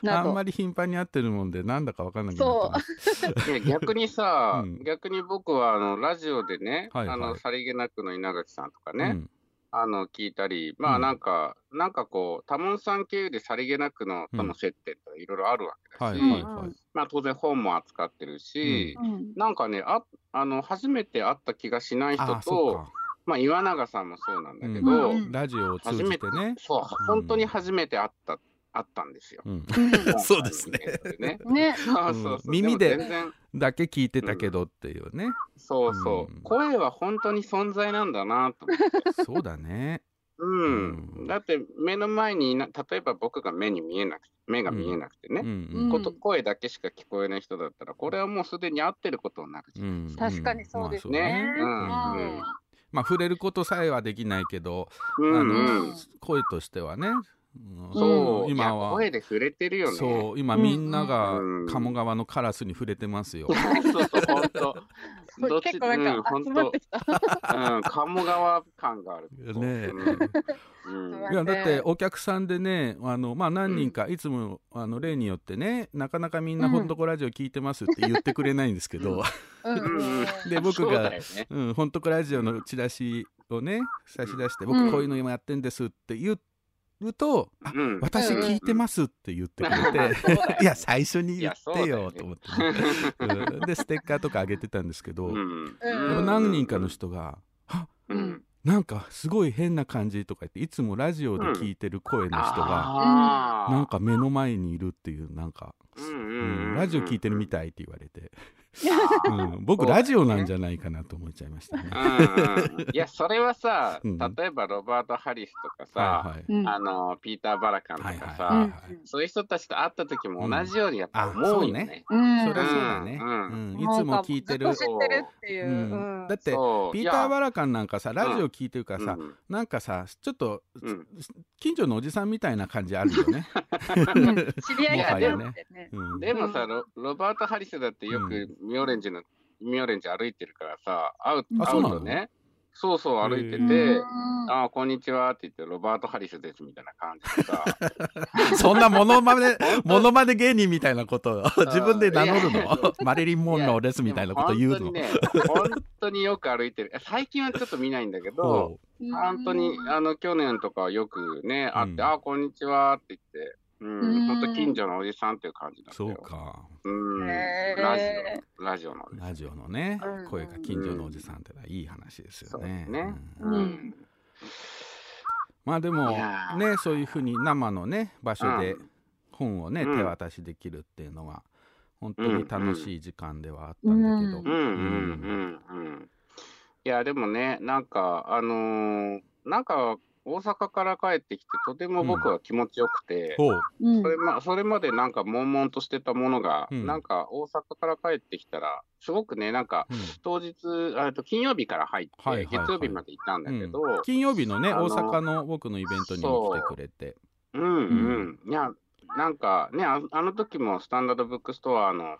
[0.08, 4.84] あんまり頻繁に会ってるもんでなんだかわかんないや逆にさ、うん。
[4.84, 7.16] 逆に僕はあのラジオでね、はいはい。
[7.16, 9.30] あのさりげなくの稲垣さんとかね、うん。
[9.72, 11.02] あの聞いたり、まあうん。
[11.02, 16.42] なんか、なんかこう、タモンさん経由でさりげなくのとうんの接点とかいろいろあるわけだし、はいうんはい。
[16.42, 22.92] はい、まあ当然本も扱ってるし、うんなんかねあ、あの初めて会った気がしない人と、か、
[23.26, 26.54] まあ岩永さんもそうなんだけうど、うんラジオを通じてね。
[26.58, 27.06] そう、うん。
[27.06, 28.38] 本当に初めて会った、
[28.76, 29.42] 会ったんですよ。
[29.44, 30.78] うん、うそうですね。
[31.18, 31.38] ね。
[31.46, 32.98] ね、そう耳で
[33.54, 39.24] だけ聞いてたけどっていうね、そうそう、うん声は本当に存在なんだなと思って。
[39.24, 40.02] そうだね。
[40.38, 41.12] うん。
[41.18, 41.26] うん。
[41.26, 45.42] だって目の前に例えば僕が目に見えなく目が見えなくてね、
[45.90, 49.88] こと声だけしか聞こえない人だったらこれはもうすでに合ってることになるじゃん。
[49.88, 50.16] うん。
[50.16, 51.42] 確かにそうですまあね。
[51.42, 51.54] ね。
[51.58, 52.42] うんうん。
[52.92, 57.22] まあ触れることさえはできないけど、うんあのうん声としてはね、うん
[57.92, 58.92] そう、今は。
[58.92, 59.96] 声で触れてるよね。
[59.96, 63.48] そう今みんながうん鴨川のカラスに触れてますよ。
[63.82, 64.76] そうそう、本当。
[65.48, 67.76] どっち結構なんかうん集まってきた。
[67.76, 69.30] うん、鴨川感がある。
[69.58, 69.90] ね
[71.32, 76.72] いやだってお客さんでねあの、まあ、何人かいつもあの例によってねなかなかみんな「うん。
[76.72, 79.24] ほんとこラジオ聞いてます」って言ってくれないんですけど、
[80.48, 81.12] で僕が
[81.74, 84.70] ほんとこラジオのチラシをね差し出して「うん。
[84.84, 86.38] 僕こういうの今やってんです」って言
[87.00, 88.00] うと「あうん。
[88.00, 90.32] 私聞いてます」って言ってくれて
[90.62, 93.60] いや最初に言ってよと思ってね、うん。
[93.60, 98.42] でステッカーとかあげてたんですけど、何人かの人が「あうん。
[98.64, 106.20] なんかすごい変な感じ」とか言っていつもラジオで聞いてる声の人が、なんか目の前にいるっていうなんか、うんうんうう
[106.70, 108.32] んんラジオ聞いてるみたいって言われて、
[109.28, 111.90] うん、僕ラジオなんじゃないかなと思っちゃいましたね。
[112.92, 114.18] いや、それはさ、うん。
[114.18, 116.44] 例えばロバート・ハリスとかさ、はいはい。
[116.48, 116.68] うん。
[116.68, 118.70] あのピーター・バラカンとかはいはいさ、はいはい。
[119.04, 122.04] そういう人たちと会った時も同じようにやっぱうん思うよあね。
[122.08, 122.46] うん。
[122.46, 123.74] そりゃそうだね、うん。
[123.74, 123.80] うん。
[123.80, 124.74] いつも聞いてる。
[124.74, 125.66] 知ってるっていう。
[125.66, 125.70] う。
[125.70, 126.22] ん。
[126.22, 126.28] うん。
[126.28, 129.34] だってピーター・バラカンなんかさラジオ聞いてるからさ、うん。
[129.48, 131.06] なんかさちょっと、うん。
[131.58, 133.46] 近所のおじさんみたいな感じあるよね。
[134.14, 135.54] う ん知り合いがね。
[135.92, 136.20] うん。
[136.20, 139.22] でもさ、ロロバート・ハリスだってよくミオレンジの、
[139.60, 141.96] ミオレンジ歩いてるからさ、会う会あそうなの？
[141.96, 142.28] うとね、
[142.72, 147.64] そうそう歩いてへてう、んああ、こんにちはって言って、ロバート・ハリスですみたいな感じでさ、
[148.56, 152.92] そんなモノマネモノマネ芸人みたいなことを自分で名乗るの？
[153.02, 154.78] マリリン・モンローですみたいなこと言うの？
[154.78, 155.08] 本当にね、
[155.48, 156.92] 本当によく歩いてる。
[157.04, 162.08] 最近はちょっと見ないんだけど、ほ本当に、あの、去年とかはよくね、会って、うん。
[162.12, 164.26] あ、こんにちはって言って、うん、うん。
[164.26, 166.26] 本当近所のおじさんっていう感じだうそうったよ。
[166.26, 166.66] か。
[166.84, 167.26] うん、
[167.76, 168.04] ラジ
[168.58, 169.28] オ、ラジオのおじさん。
[169.28, 170.30] ラジオのねうん。
[170.30, 172.86] 声が近所のおじさんってのはいい話ですそうよね。
[172.88, 173.14] ね。
[173.40, 173.54] うん。
[173.54, 173.94] うん。
[175.64, 176.10] まあでも
[176.58, 178.90] ねそういうふうに生のね場所でうん。
[179.32, 179.98] 本をね、うん。
[179.98, 181.42] 手渡しできるっていうのは
[182.00, 185.60] 本当に楽しい時間ではあったんだけど、うんうんうん。
[185.68, 186.10] うん。
[186.84, 189.96] いや、でもね、なんか、あのーなんか、
[190.28, 193.62] 大阪から帰ってきて、とても僕は気持ちよくて、ほう。
[193.80, 194.02] うん。
[194.02, 196.84] それまそれまでなんか悶々としてたものが、うん。
[196.84, 199.98] なんか大阪から帰ってきたら、すごくね、なんかうん。
[200.22, 200.56] 当日、
[200.96, 202.66] あと金曜日から入って、はいはいはい。
[202.66, 204.02] 月曜日まで行ったんだけど、うん。
[204.02, 207.16] 金曜日のね大阪の僕のイベントにも来てくれて。
[207.54, 207.58] う。
[207.58, 208.72] んうん、いや、
[209.16, 212.16] なんかねあ、あの時もスタンダードブックストアの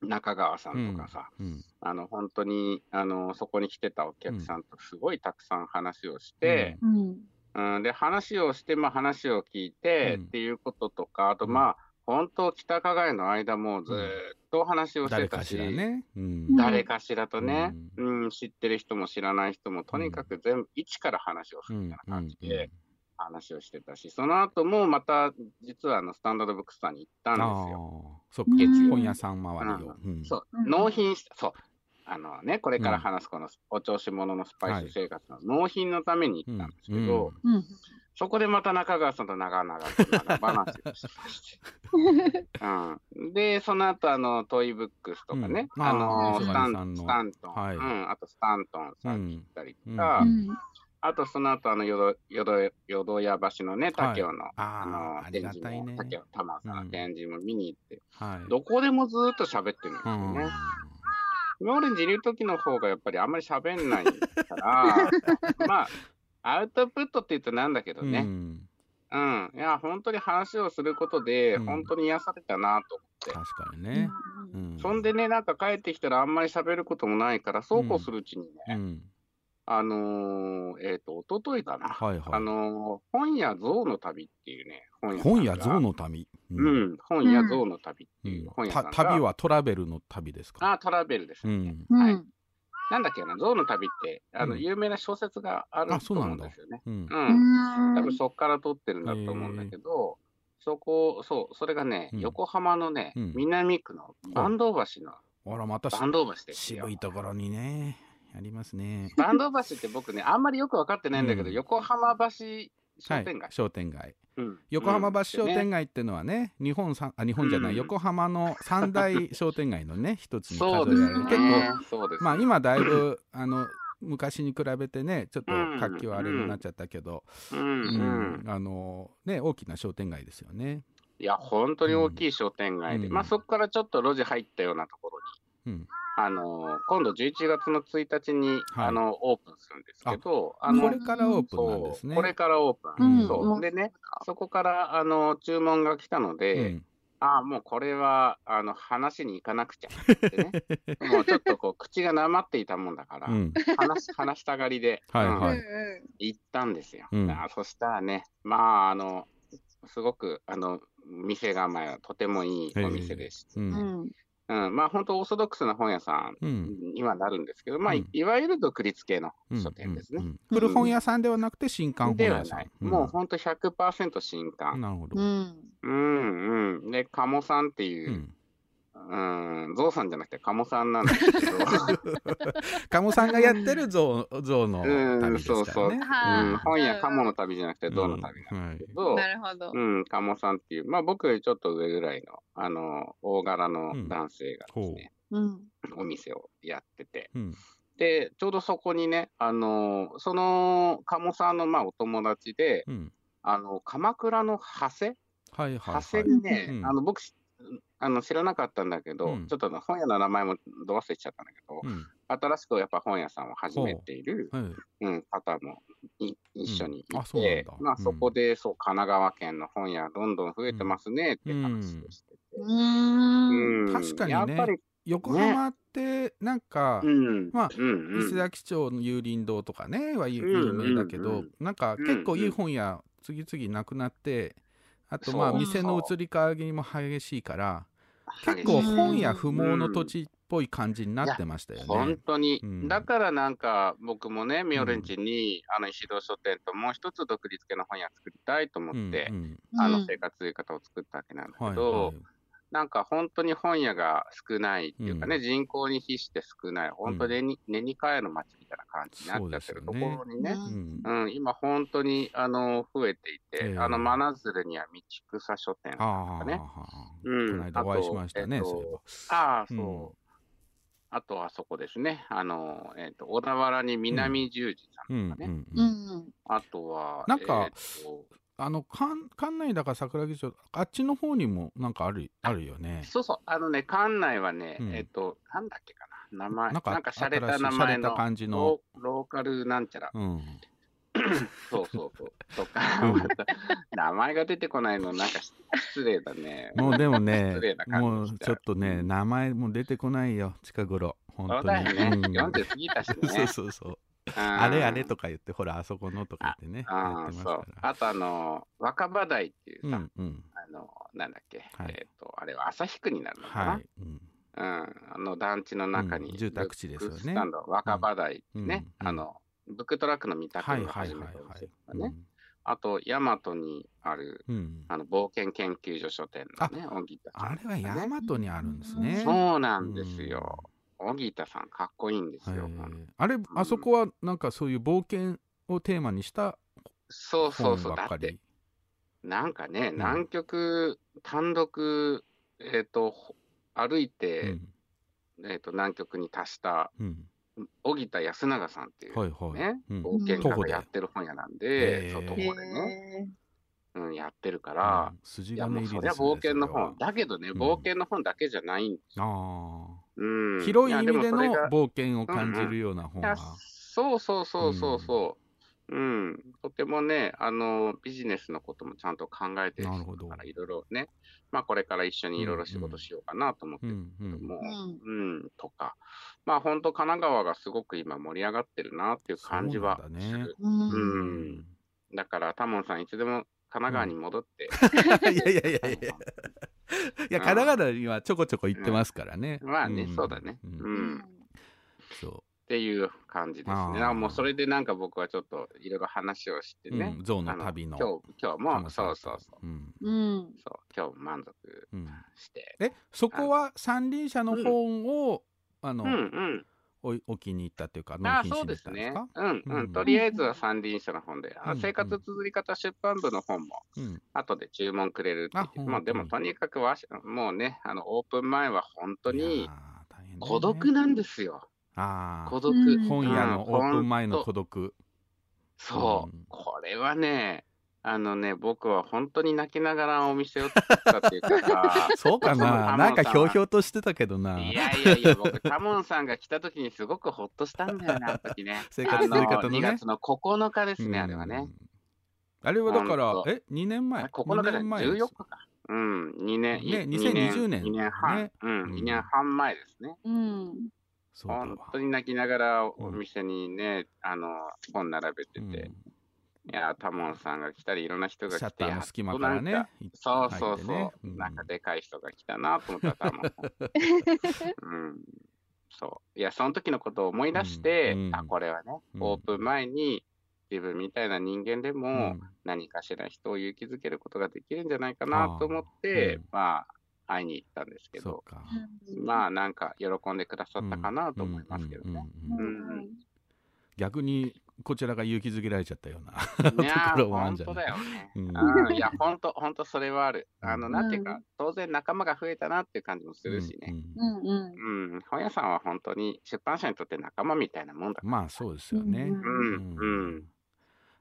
[0.00, 1.64] 中川さんとかさ、うん。
[1.80, 7.16] あの本当にあのそこに来てたお客さんとすごいたくさん話をして、うん
[7.54, 7.82] うん。
[7.82, 10.24] で話をして、まあ、話を聞いて、うん。
[10.24, 11.52] っていうこととか、あと、うん。
[11.52, 14.08] まあ、本当、北加賀屋の間もずーっ
[14.50, 16.56] と話をして誰かたし、しらね、うん。
[16.56, 22.48] 誰かしらとね、ううん知ってる人も知らない人も、とにかく全部、一から話をすうんるみたいな感じうん。
[22.48, 22.70] で
[23.16, 28.22] 話をしてたし、その後もまた、実はあのスタンダードブックスターに行ったんですよ。
[28.30, 28.50] そっか。
[28.56, 30.24] 月曜本屋さん周りを、うん。
[30.24, 31.52] そう、うん納品した、そう。
[32.04, 37.54] あのね、これから話すこのお調子者のスパイス生活の納品のために行ったんですけど、うん。
[37.54, 37.64] うん。
[38.14, 42.46] そこでまた中川さんと長々と長話をしまして。
[43.14, 45.82] うん、で、その後あのトイブックスとかね、うん。
[45.82, 47.50] あのスタンスタント。
[47.50, 47.76] ン、はい。
[47.76, 50.48] うん、あとスタントンさんに行ったりとか、うん。
[51.00, 55.84] あとその後あの淀淀淀屋橋のね、竹雄の、あのあありがたいね。
[55.84, 56.84] 展示も、竹雄玉さんうん。
[56.84, 58.50] の展示も見に行って、はい。
[58.50, 60.34] どこでもずーっと喋ってるんですうん。
[60.34, 60.50] よね。
[61.70, 64.12] オレンジいる時の方がやっぱりあんまり喋んないか
[64.56, 65.10] ら、
[65.66, 65.88] まあ、
[66.42, 68.60] アウトプットって言うとなんだけどうね、ん。
[69.12, 71.66] うん、いや、本当に話をすることで、うん。
[71.66, 73.30] 本当に癒されたなと思って。
[73.32, 74.10] 確かにね、
[74.54, 74.78] うん。
[74.80, 79.02] そんでね、なんか帰ってきたらあんまり喋ることもないから、そうこうするうちにね、うん。
[79.66, 82.28] あのー、えっ、と、一昨日かな、はいはい。
[82.32, 90.72] あのー、本屋象の旅っていうね、本屋象の旅、うん、本屋象の旅っていう本屋旅はトラベルの旅ですか？
[90.72, 91.56] あ、トラベルですうね。
[91.90, 91.94] ん。
[91.94, 92.12] はい。
[92.14, 92.26] うん。
[92.90, 94.60] なんだっけな、象の旅って、あの、うん。
[94.60, 96.82] 有名な小説があるあと思そうなんですよね。
[96.86, 97.06] うん。
[97.10, 97.88] うん。
[97.88, 97.94] うん。
[97.96, 100.18] 多分そこから撮ってるんだと思うんだけど、
[100.60, 102.20] そこ、そう、それがね、うん。
[102.20, 103.32] 横浜のね、うん。
[103.34, 105.56] 南区の坂東橋の、あ。
[105.56, 106.90] らまたし坂東橋で渋。
[106.90, 107.98] いところにね
[108.36, 109.12] ありますね。
[109.16, 111.54] 坂東橋って僕ね、あんまりよく分かってないんだけど、うん。
[111.54, 112.28] 横浜橋
[113.00, 113.48] 商はい店街。
[113.50, 114.10] 商店街。
[114.10, 114.14] うん
[114.70, 115.82] 横浜橋商店街。
[115.82, 117.78] 街ってのはね、日本さんあ日本じゃない、うん。
[117.78, 122.08] 横浜の三大商店街のね 一つに数えられる、結構。
[122.20, 123.66] まあ今だいぶあの
[124.00, 128.44] 昔に比べてねちょっと活気はあれになっちゃったけど、うん。
[128.46, 130.82] あのね、大きな商店街ですよね。
[131.18, 133.12] いや、本当に大きい商店街で、うん。
[133.12, 138.86] まあそこからちょっと路地入ったようなところに、うん、あの今度11月の1日に、はい。
[138.88, 142.14] あのオープンするんですけど、あのこれからオープンなんですね。
[142.14, 143.20] これからオープン。
[143.20, 143.28] うん。
[143.28, 143.60] そう。
[143.60, 143.92] でね、
[144.24, 146.84] そこからあの注文が来たので、うん。
[147.20, 150.52] ああ、もうこれはあの話に行かなくちゃってね、
[151.00, 153.52] もうちょっとこう口がなまっていたもんだから、うん。
[153.76, 155.58] 話話したがりで、うんはいはい。
[155.58, 156.04] うん。
[156.04, 157.08] う行ったんですよ。
[157.10, 157.30] うん。
[157.30, 159.28] あそしたらね、まあ、あの
[159.86, 163.70] すごくあの店構えはとてもいいお店でしうん。
[163.70, 164.10] ん
[164.52, 170.22] うんうん、まあ本当オーソドックスな本屋さうんんにはなるんですけど、まあ、うんいわゆる独立系のうん書店ですね。
[170.22, 172.42] うんうん古本屋さんではなくて新刊本ではない。。
[172.42, 174.80] 屋さんんもう本当100%新刊。
[174.80, 175.16] なるほど。
[175.18, 176.90] うんうんうん。
[176.90, 178.34] で、鴨さんってういう、ん
[179.08, 181.58] うん、ゾウさんじゃなくて鴨さんなんですけど、
[182.90, 186.04] 鴨さんがやってる象象のうん旅ですそうそう、からね。
[186.04, 186.46] はい。
[186.46, 189.72] うん、本屋鴨の旅じゃなくてゾウの旅なんですけど、なるほど。
[189.74, 195.40] うん、鴨さんっていう、まあ僕よりちょっと上ぐらいの、あの、大柄の男性がですね、う。
[195.40, 195.60] ん。
[195.96, 197.54] お店をやってて、うん。
[197.96, 203.12] で、ちょうどそこにね、あの、その鴨さんのまあお友達で、うん。
[203.42, 205.16] あの、鎌倉の長谷
[205.54, 206.02] はいはい長はい。
[206.24, 206.86] 谷にね、うん。
[206.86, 207.34] あの僕し
[207.98, 209.46] あの知らなかったんだけど、うん。
[209.46, 212.06] ちょっと本屋の名前もど忘れちゃったんだけど、うん。
[212.28, 214.62] 新しくやっぱ本屋さんを始めている、はい。
[215.02, 215.82] うん、方も
[216.18, 217.84] い一緒にいて、うん。
[217.84, 223.86] まあ、うんそこで、そう神奈川県の本屋どんどん増えてますねって話をしてて、うーん。
[223.86, 223.92] うん。
[223.92, 224.38] 確かにね。
[224.38, 228.20] やっぱり、横浜ってなんか、うん、まあうんうん。
[228.20, 234.56] 伊勢崎町の有林堂とかねは有うん有名だけど、うんうんなんか結構いい本屋次々なくなって、
[235.12, 237.86] あとまあ店の移り変わりも激しいから
[238.44, 242.16] 結構本屋不毛の土地っぽい感じになってましたよ本ね。
[242.26, 242.88] 当に、うん。
[242.88, 249.58] だからなんか僕もね、ミオレンチに、あの石堂書店ともう一つ独立系の本屋作りたいと思って、うんうん。
[249.78, 252.14] あうんの生活言い方を作ったわけなんだはいけど、はい
[252.72, 261.02] なんか本当に本屋が少ないっていうかね、う人口に比して少ない、本当に寝に帰る街みたいな感じになっちゃってるところにね、うん。
[261.04, 263.78] うん、今本当にあの増えていて、ええ。
[263.78, 266.60] あの真鶴には道草書店ああ、とかね、
[267.24, 267.50] うん、うん。
[267.50, 268.98] この間お会いしましたね、あとそういえば。
[269.28, 269.76] ああ、うん。
[269.76, 270.34] そう。
[271.10, 276.18] あとはそこですね、あの、えっ、と、小田原に南十字さんうんとかね、うんううん。
[276.20, 276.24] ん。
[276.46, 278.24] あとは、なんかえーと
[278.64, 283.02] あの関関内だか桜木町あっちの方にもなんかあるあるよね。
[283.04, 284.94] そうそう、あのね、館内はね、うん。
[284.94, 288.78] えっ、と、なんだっけかな、名前、なんんなかか、洒落た名前の感じの。
[288.96, 290.40] ローカルなんちゃら、うん、
[291.70, 292.80] そうそうそう、とか、
[293.90, 295.40] 名前が出てこないの、なんか
[295.76, 296.72] 失礼だね。
[296.76, 301.16] もうでもねもうちょっとね、名前も出てこないよ、近頃。
[301.36, 301.84] 本当そうに。
[301.84, 302.36] だよね、うん。
[302.36, 303.16] 40過ぎたしね。
[303.28, 303.98] そうそうそう。
[304.36, 307.30] ああれあれとか言って、ほら、あそこのとか言ってね、やあ。
[307.80, 310.44] あと、あの、若葉台っていうさ、うんうん。
[310.54, 313.86] あの、なんだっけ、はいえっ、と、あれは旭区になるのかな、はい。
[314.00, 314.20] うん
[314.54, 317.34] うん、あの団地の中に、うん住宅地ですよね
[317.66, 322.14] 若葉台ね、うんあの、ブックトラックの見たはい目が始めたお店とかね。
[322.64, 324.84] あと、大和にある、うんうん。
[324.88, 329.22] あの、冒険研究所書店のね、小木田さんあれは大和にあるんですね。
[329.24, 330.58] そうなんですよ。
[331.02, 332.64] 小木田さん、かっこいいんですよ。
[332.64, 332.72] はい
[333.18, 335.38] あれ、あそこはなんかそういう冒険
[335.68, 336.58] をテーマにした
[337.08, 337.96] そうそうそう。
[337.96, 338.40] だって本ばっかり？、
[339.22, 342.24] なんかね、ん南極単独、
[342.60, 343.34] えっ、と、ほ
[343.74, 344.68] 歩いうて、ん
[345.44, 347.28] えっ、と、南極に達した、うん。
[347.82, 349.52] 小木田康永さんっていう、はいはい。
[349.54, 353.28] ね、うん冒険家がやってる本屋なんへで、ーそう、徒歩でね、
[353.94, 356.96] へうん、やってるからうん、筋いや、もうそりゃ金入りですね冒険の本。
[356.98, 359.24] だけどね、うん冒険の本だけじゃないんですよ。
[359.24, 360.64] あうんあ。
[360.64, 361.38] 広い意味での
[361.70, 363.36] 冒険を感じるような本が。
[363.36, 365.42] そうそうそうそうそう。
[365.88, 371.08] うん、とてもね、あの、ビジネスのこともちゃんと考えてるなるほど人だから、いろいろね、
[371.50, 373.96] まあ、これから一緒にいろいろ仕事しようかなと思ってる。
[374.18, 375.94] けども、うんうん、とか、
[376.46, 380.56] まあ、本当神奈川がすごく今盛り上がってるなっていう感じはすそうなんだねる。
[380.58, 380.66] う。
[380.66, 381.64] うんん。
[382.14, 384.68] だから、タモンさん、いつでも神奈川に戻って、
[385.30, 386.14] いやいやいやいや
[387.18, 387.26] いや。
[387.30, 389.60] いや、神奈川にはちょこちょこ行ってますからね。
[389.62, 390.58] まあね、んそうだね。
[390.64, 390.78] うん。
[390.80, 394.00] うんっそていう感じですね。
[394.14, 396.96] もうそれでなんか僕はちょっといろいろ話をしてう。
[396.96, 397.22] ねう。
[397.22, 397.98] ん、象の旅の。
[397.98, 399.66] 今日、今日も、そうそうそう。
[399.66, 399.94] うん。
[400.00, 400.54] うん。
[400.64, 402.08] そう、今日も満足うん。
[402.34, 402.76] して。
[402.80, 405.42] え、そこは三輪車の本を、
[405.82, 406.66] あのうん、うん。
[407.02, 409.42] お置きに行ったっていうか、あ納あ、品しに行ったそうですねんですか。
[409.42, 409.92] うん、ううんん。
[409.92, 414.22] とりあえずは三輪車の本で、あうん生活綴り方出版部の本も、うん。
[414.32, 415.86] 後で注文くれるってう。
[415.86, 419.68] まあ、でもとにかくわし、もうね、あの、オープン前は本当いに
[420.38, 421.70] 孤独なんですよ。
[421.94, 422.74] ああ孤独。
[422.74, 424.94] うん本屋のうんオープン前の孤独
[425.76, 427.64] そう、うんこれはね、
[428.04, 432.08] あのね、僕は本当に泣きながらお店を作ったっていうかさ。
[432.18, 432.96] そうかな。
[432.96, 434.58] なんかひょうひょうとしてたけどな。
[434.58, 438.82] いやいやいや、僕、タモンさんが来た時にすごくほっとしたんだよね、あの時ね。
[438.90, 439.78] 生活の方のね。
[439.78, 441.56] 2月の9日ですね、あれはね。
[441.56, 441.92] うん
[442.64, 444.22] あれはだからえ2年前？
[444.22, 445.66] あ9日2で年前14日か。
[445.88, 448.94] うん、2年、ねい2020年2年半、ねうん、うん。
[448.94, 450.16] 2年半前ですね。
[450.24, 450.88] うん。
[451.44, 456.12] 本当に泣きながらお店にね、あの、本並べてて、うん
[456.64, 461.36] いや、タモンさんが来たり、いろんな人が来て、シャッターの隙間やからねそうそうそう、うん。
[461.36, 464.74] なんかでかい人が来たなと思ったら、タモンさん。
[464.82, 465.20] うん。
[465.90, 466.38] そう。
[466.38, 468.26] いや、その時のことを思い出して、うん。
[468.28, 469.22] うんあ、これはね、うん。
[469.22, 470.24] オープン前に、
[470.70, 472.42] 自分みたいな人間でも、うん。
[472.64, 476.86] 何かしら人を勇気づけることができるんじゃないかなと思って、まあ、
[477.26, 478.44] 会いに行ったんですけど、
[479.18, 482.24] まあ、なんか喜んでくださったかなと思いますけどね。
[483.96, 486.32] 逆にこちらが勇気づけられちゃったような
[486.70, 486.82] とこ
[487.18, 487.74] ろー、もあるんじゃない？
[487.74, 488.32] 本当だよね。
[488.34, 488.56] うん
[488.86, 490.48] うんいや、本当、本当それはある。
[490.60, 493.94] あの、うんなんていうか、当然仲間が増えたなっていう感じもするしね。
[494.16, 494.52] うんうんう
[495.10, 495.12] ん。
[495.14, 498.20] うん、本屋さんは本当に出版社にとって仲間みたいなもんだ。
[498.24, 499.22] まあそうですよね。
[499.22, 500.44] うんうん、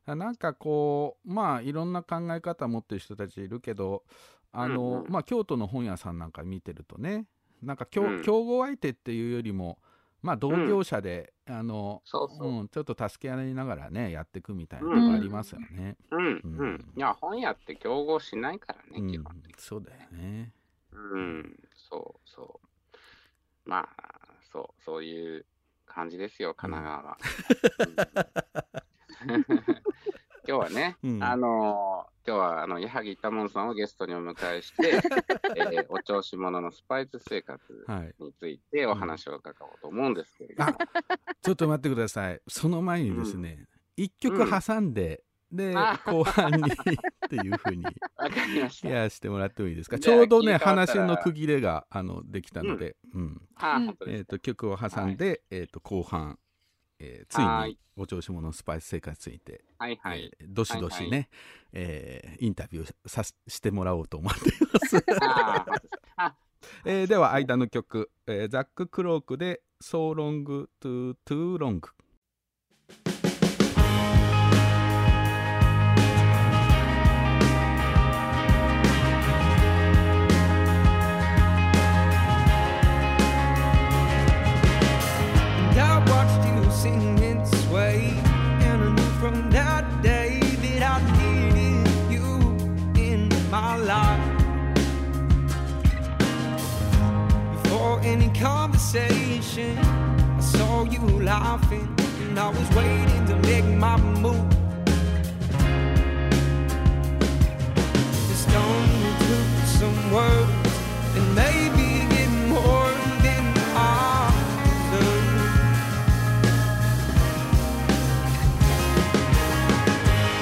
[0.07, 0.17] うん。
[0.17, 4.03] なんかこうまあいろんな考え方持ってる人たちいるけど
[4.51, 7.27] あの、うんうんまあ京都の本屋さんなんか見てるとね
[7.61, 9.77] なんか競,、うん競合相手っていうよりも
[10.21, 12.49] まあ同業者で、あのそうそう。
[12.49, 15.97] うん、ちょっと助け合いながらねやっていくみたいなうんとこありますよね。
[16.11, 16.93] うん、ううんん。
[16.95, 19.57] いや、本屋って競合しないからね、うん基本的に。
[19.57, 20.53] そうだよね。
[20.91, 23.69] うん、そうそう。
[23.69, 24.19] まあ、
[24.51, 25.45] そう、そういう
[25.85, 27.17] 感じですよ、神奈川は。
[30.51, 31.23] うん今日はね、うん。
[31.23, 35.01] あのー今日はあの矢作多門さんをゲストにお迎えして、
[35.57, 38.13] えーお調子者のスパイス生活はい。
[38.19, 40.77] についてお話を伺おうと思うんですけれども、あ
[41.41, 42.39] ちょっと待ってください。
[42.47, 43.65] その前にですね、
[43.97, 45.99] 一、曲挟んで、であ。
[46.05, 46.75] 後半にっ
[47.29, 47.83] ていうふうに
[48.15, 49.97] わかりましてもらってもいいですか？
[49.99, 52.95] ちょうどね話の区切れがあのできたので、
[54.07, 56.37] えっ、と曲を挟んで、えっ、と後半、
[57.03, 60.31] えーついにはいお調子者のスパイス生活について、はいはい。
[60.39, 61.25] えーどしどしね、はいは
[61.73, 64.95] えーインタビューさししてもらおうと思っています。
[66.85, 71.81] えーでは間の曲、えーザック・クロークで「So Long to Too Long」
[98.41, 101.87] conversation, I saw you laughing,
[102.21, 104.49] and I was waiting to make my move.
[108.29, 110.73] Just only took some words,
[111.15, 112.89] and maybe get more
[113.25, 113.45] than
[113.77, 114.33] I
[114.65, 115.41] deserve.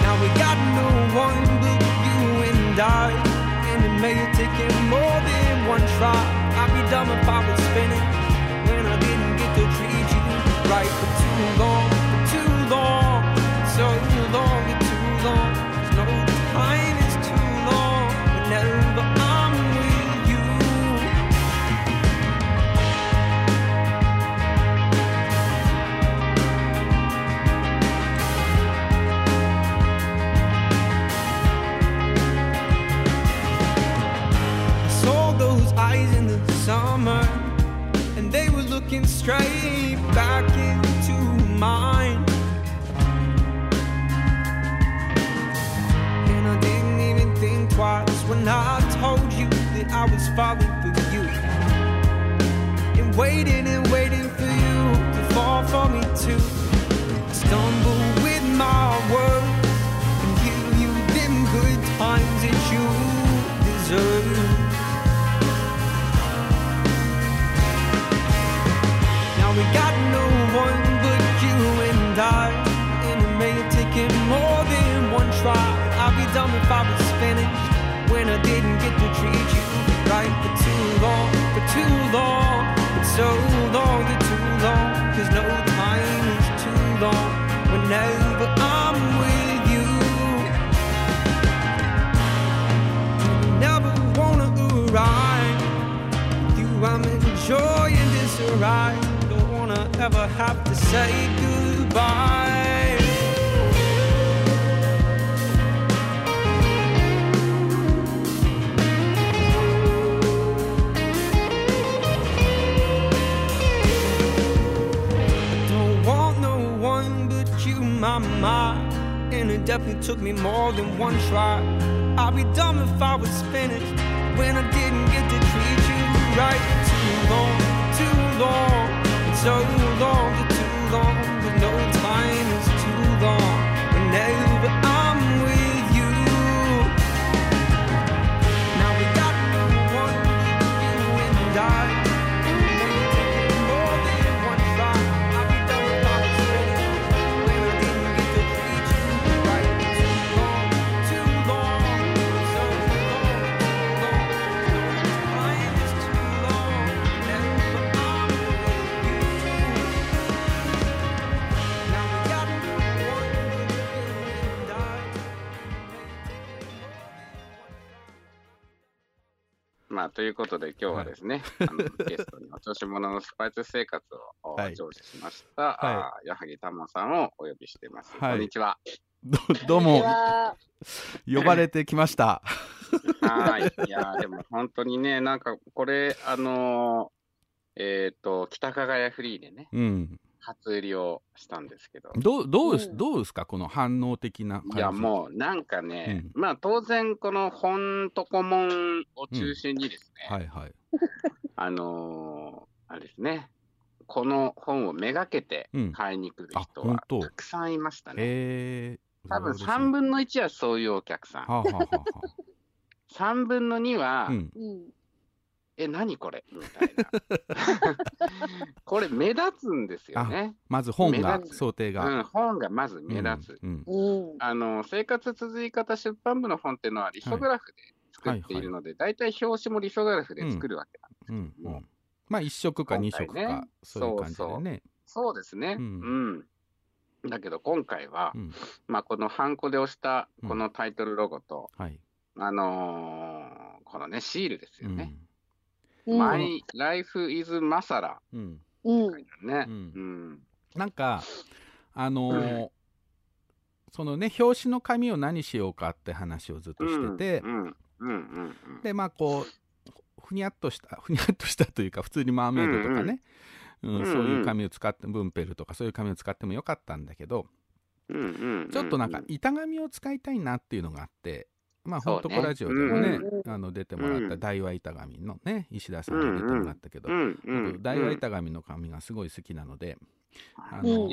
[0.03, 0.89] Now we got no
[1.27, 3.11] one but you and I
[3.71, 7.48] And it may have taken more than one try I'd be dumb if I
[10.79, 11.68] right For too long,
[170.29, 174.05] いうことで、今日はですね、あのゲストにお調子者のスパイス生活
[174.43, 178.15] をはい聴取しました、あー矢作玉さんをお呼びしています。
[178.17, 178.77] はいこんにちは。
[179.23, 180.03] どどうも
[181.27, 182.41] 呼ばれてきました。
[183.21, 183.87] はい。
[183.87, 192.97] いやー、でも本当にね、なんかこれ、あのーえっ、と、北加賀屋フリーでね、うん、初売りをしたんですけど、どうどうですうん。
[192.97, 193.45] どうですか？
[193.45, 200.73] この反応的な感じいや、もうなんかね、まあ当然、この本とこもんを中心にですね、はいはい。
[201.55, 203.51] あのーあれですね、
[204.07, 205.91] この本をめがけてうん。
[205.91, 208.23] 買いに来るあ人はたくさんいましたね。
[208.25, 211.45] えー、多分それは3分の1はそういうお客さん。
[211.45, 212.05] はあ、はあはあは
[213.11, 214.49] 3 分の2は、あ、うん。
[214.55, 214.89] うん。
[215.79, 216.43] え、何これ？
[216.51, 217.97] みたいな。
[218.83, 220.53] これ目立つんですよね。
[220.67, 223.59] まず本が想定が、うん、本がまず目立つ。
[223.63, 224.35] うんうん。
[224.39, 231.85] あの、生活続き方出版部の本っていうのはリソグラフで作っているので、大体表紙もリソグラフで作るわけなんですうんうん
[232.27, 233.67] まあ1色か2色か、ね。
[233.81, 234.83] そういう感じでね。
[235.05, 235.77] そうですね。
[235.79, 236.33] ううん。
[236.39, 236.45] ん。
[237.23, 238.53] だけど今回は、うん。
[238.87, 241.99] まあこのハンコで押したこのタイトルロゴと、はい、
[242.35, 245.15] あのーこのね、シールですよね。
[246.09, 246.17] うん。
[246.17, 249.11] My life is masala うんうん。
[249.47, 249.65] ね。
[249.67, 250.39] ううんん。
[250.75, 251.21] なんか
[251.93, 252.69] あのー
[253.91, 257.43] そのね表紙の紙を何しようかって話をずっとしてて。
[258.83, 259.91] でまあこう
[260.23, 263.21] ふにゃっとした ふにゃっとしたというか普通にマーメイドとかね、
[263.81, 267.47] うんそういう紙を使ってブンペルとかそういう紙を使ってもよかったんだけど。
[268.09, 271.47] ちょっとなんか板紙を使いたいなっていうのがあって
[271.83, 272.21] まあそうね。
[272.21, 274.39] 本当コラジオでもね、うんあの出てもらったうん。
[274.39, 277.09] 大和板紙のね石田さんに出てもらったけど、
[277.81, 279.97] 大和板紙の紙がすごい好きなので、
[280.55, 281.09] あの。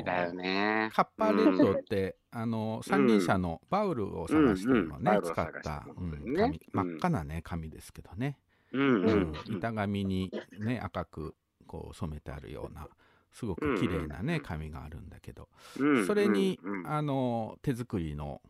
[0.91, 6.87] カッパーレッドって、あの三輪車のバウルを探してるのね、使った、るうん紙うん。
[6.87, 8.39] 真っ赤なね紙ですけどね、
[8.73, 9.33] うん。
[9.49, 11.35] 板紙にね赤く
[11.67, 12.89] こう染めてあるような
[13.33, 15.49] すごく綺麗なね紙があるんだけど、
[15.79, 16.07] うん。
[16.07, 18.41] それに、うんあの手作りの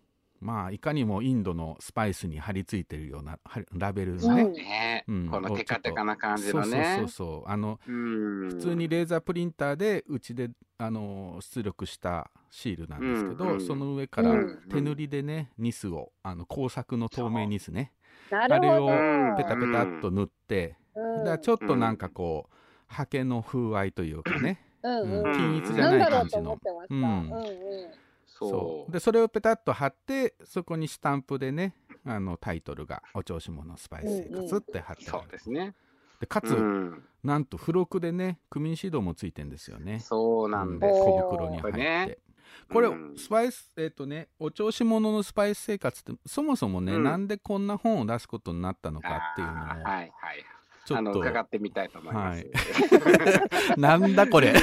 [0.40, 5.04] まあいかにもインドのスパイスに貼り付いてるようなはラベルのね、うんね。
[5.08, 6.96] うんこのテカテカな感じのね。
[6.98, 7.50] そうそうそう。
[7.50, 8.48] あのうん。
[8.50, 13.60] 普通にレーザープリンターでうちであの出力したシールなんですけど、うんうん。
[13.60, 17.92] その上からうん手塗りでねニスをあの工作の透明ニスね。
[18.30, 21.24] あれをうんペタペタっと塗って、うん。
[21.24, 25.32] だちょっとなんかこう刷毛の風合いというかね、うんうん。
[25.32, 26.58] 均一じゃない感じの。
[26.90, 27.32] うん。
[28.38, 28.92] そう。
[28.92, 31.74] でそれをペタッと貼ってそこにスタンプでね
[32.04, 35.74] あのタイトルが「お調子者スパイス生活」って貼ってあそるうですね。
[36.20, 37.04] でかつ、うん。
[37.22, 41.04] なんと付録でねクミンシードもついてんですよねそうなんですうんよ。
[41.04, 42.18] 小袋に入ってこれね
[42.72, 50.12] これ、うんスパイスえっ、とねお調子者のスパイス生活ってそもそもね、うんなんでこんな本を出すことになったのかっていうのをはいはい。
[50.86, 52.38] ちょっと、伺ってみたいと思います。
[52.38, 52.50] はい
[53.76, 54.54] なんだこれ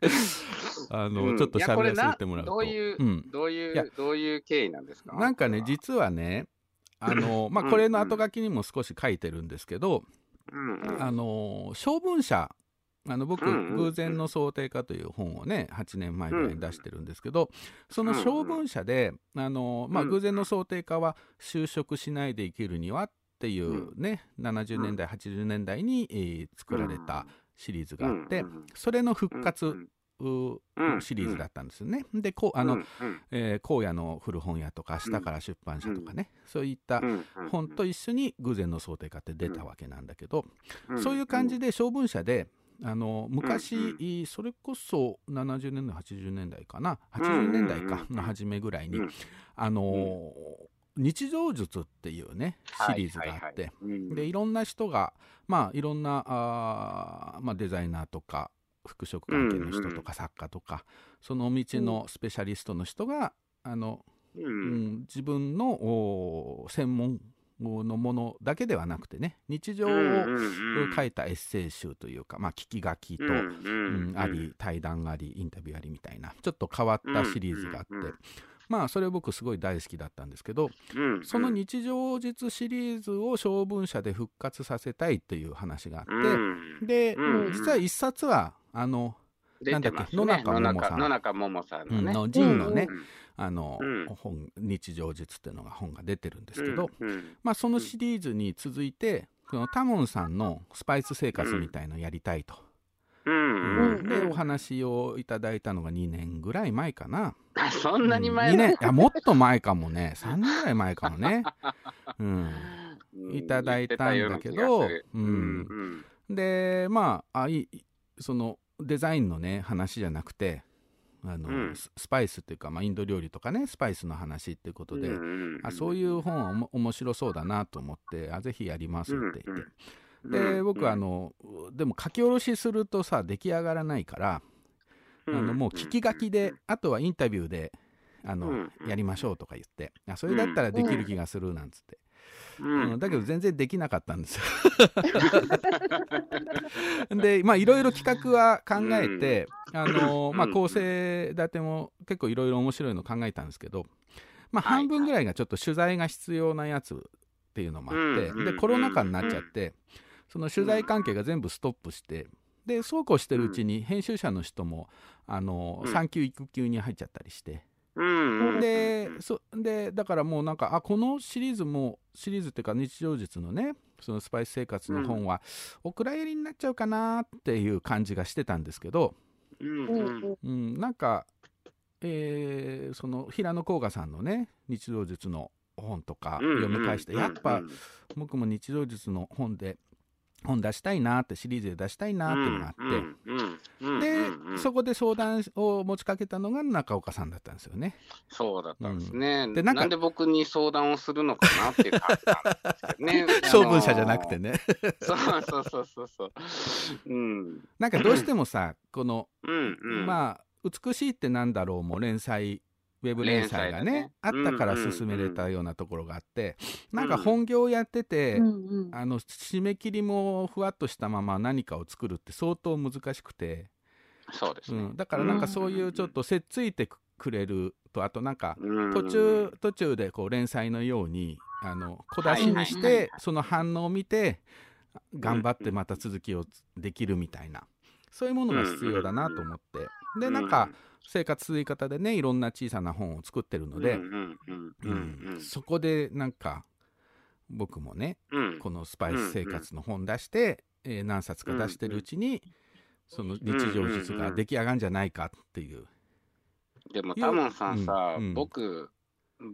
[0.90, 1.36] あの、うん。
[1.36, 2.52] ちょっと喋らせてもらうと。
[2.52, 3.30] どういう、うん。
[3.30, 5.16] どういう、どういう経緯なんですか？
[5.16, 6.46] なんかねこ実はね
[6.98, 10.04] あの まあうんこれの後書きにも少し書いてるんですけど、
[10.52, 11.02] うんうん。
[11.02, 12.50] あの小文社
[13.08, 17.50] あの僕、偶然の想定化という本をね8年前ぐらいに出してるんですけど、
[17.88, 20.10] その小文社で、あのまあ、うん。
[20.10, 27.26] 偶然の想定化は就職しないで生きるにはっていうね、70年代80年代に、えー作られた
[27.56, 28.44] シリーズがあって、
[28.74, 29.88] それの復活、
[31.00, 32.04] シリーズだったんですよね。
[32.14, 32.78] でこうあの、
[33.30, 37.02] えー荒野の古本屋とか明日から出版社とかね、そういった
[37.50, 40.44] 本と一緒に偶然の想定家って出たわけなんだけど、
[40.88, 42.48] うんそういう感じで小文社で
[42.82, 48.16] あの昔、うんそれこそ70年代80年代かな？80年代かうん。
[48.16, 49.10] の初めぐらいに、うん。
[49.54, 50.32] あのー
[50.96, 55.12] 日常術っていうねシリーズがあって、でいろんな人が
[55.46, 58.50] まあいろんなあー、まあ、デザイナーとか
[58.86, 60.84] 服飾関係の人とか作家とか、
[61.20, 63.32] その道のスペシャリストの人が
[63.62, 64.04] あの、
[64.36, 67.20] ううんん自分のお専門
[67.60, 69.90] のものだけではなくてね日常を
[70.94, 77.94] 書いたエッセイ集というか、まあ、聞き書きと、うんうんあり対談ありインタビューありみたいなちょっと変わったシリーズがあって、
[78.68, 86.86] まあそれ僕すごい大好きだったんですけどうんその日常実シリーズを小文社で復活させたいっていう話があって、うん。
[86.86, 89.14] で、うん実は一冊はあの、
[89.62, 90.98] なんだっけ野中桃さん。
[90.98, 91.98] 野中桃さんのね。
[91.98, 93.04] うんのジンのね、うん。
[93.36, 94.06] あの、うん。
[94.06, 96.90] 本日常術っていうのが本が出てるんですけど、
[97.42, 102.65] まあそのシリーズに続いてそのタモンさんのスパイス生活みたいのやりたいと。
[103.26, 104.08] うんうん。
[104.08, 107.34] でお話をいただいたのが2年ぐらい前かな。
[107.54, 108.68] あ そんなに前2なの？
[108.70, 108.72] 年。
[108.80, 110.14] いやもっと前かもね。
[110.16, 111.42] 3年ぐらい前かもね。
[112.18, 112.50] うん、
[113.16, 113.34] うん。
[113.34, 114.96] いただいたんだけどうん。
[115.14, 117.84] うんでまああいい
[118.18, 120.64] そのデザインのね話じゃなくて
[121.24, 121.76] あの、うん。
[121.76, 129.64] ススパイスっていうか、まあ、インド料理とかねスパイスの話っていうことで、うんあそういう本はおも面白そうだなと思ってあぜひやりますって言って。
[130.26, 130.54] うん。
[130.54, 131.32] で僕はあの
[131.72, 134.42] でも書き下ろしするとさ出来上がらないから、
[135.28, 137.72] あのもう聞き書きで、あとはインタビューで
[138.24, 138.72] あの、うん。
[138.88, 141.98] やりましょうとか言ってあそれだったらできる気がするなんつって、
[142.60, 142.92] うん。
[142.92, 142.98] うん。
[142.98, 144.42] だけど全然できなかったんですよ。
[147.16, 150.52] でまあいろいろ企画は考えて、あのまあ、うん。
[150.52, 153.86] 構成立ても結構いろいろ面白いの考えたんですけど、
[154.50, 156.98] まあ、はい半分ぐらいがちょっと取材が必要なやつっ
[157.54, 159.74] ていうのもあって、うんでコロナ禍になっちゃって、
[160.28, 162.26] その取材関係が全部ストップして
[162.66, 164.88] でそうこうしてるうちに編集者の人も
[165.26, 165.92] あのうん。
[165.92, 167.62] 産休育休に入っちゃったりして。
[167.94, 173.72] うんでそでだからもうなんかあこのシリーズもシリーズっていうか日常術のね
[174.02, 175.40] そのスパイス生活の本は
[175.82, 179.14] お蔵入りになっちゃうかなっていう感じがしてたんですけど、
[179.58, 179.64] う
[180.46, 181.26] ん、なんか、
[182.02, 187.62] えーその平野甲賀さんのね日常術の本とか読み返して、やっぱ
[188.14, 189.78] 僕も日常術の本で
[190.46, 192.74] 本出したいなってシリーズで出したいなっていうのがあっ
[194.00, 197.96] て、で、そこで相談を持ちかけたのが中岡さんだったんですよね。
[198.28, 199.48] そうだったんですね。
[199.52, 204.38] でなかなんんで僕に相談をするのかなっていう感じなんですけどね小文社じゃなくて。
[204.38, 204.52] ね。
[205.08, 206.32] あのーそうそうそうそうそう。
[207.06, 207.60] うん。
[207.78, 210.06] なんかどうしてもさ、この、うんうん。
[210.06, 212.62] まあ、美しいってなんだろうも連載、
[213.10, 216.56] ウェブ連載がね、連載あったからうんうん進めれたようなところがあって、
[216.92, 218.90] なんか本業やってて、うんうん。
[218.92, 223.70] あの締め切りもふわっとしたまま何かを作るって相当難しくて、
[224.32, 224.82] そうですね。
[224.82, 226.88] うん、だからなんかそういうちょっとせっついて
[227.18, 233.06] くれるとあとなんかうん途中途中でこう連載のようにあの小出しにしはいはいはい。
[233.06, 234.40] てその反応を見て
[235.14, 236.44] 頑張ってまた続きを
[236.76, 237.66] できるみたいな。
[238.10, 239.86] そういうものが必要だなと思って。
[240.20, 240.70] でなんか
[241.06, 245.36] 生活続き方でねいろんな小さな本を作ってるのでうんうんうんううん。
[245.36, 245.40] ん。
[245.40, 246.64] そこでなんか
[247.48, 248.58] 僕もねうん。
[248.58, 252.42] このスパイス生活の本出して、えー何冊か出してるうちに、
[253.08, 255.86] その日常術が出来上がるんじゃないかっていう。
[256.92, 258.24] でもタモンさんさ、うん。
[258.24, 258.34] うん。
[258.34, 258.90] 僕、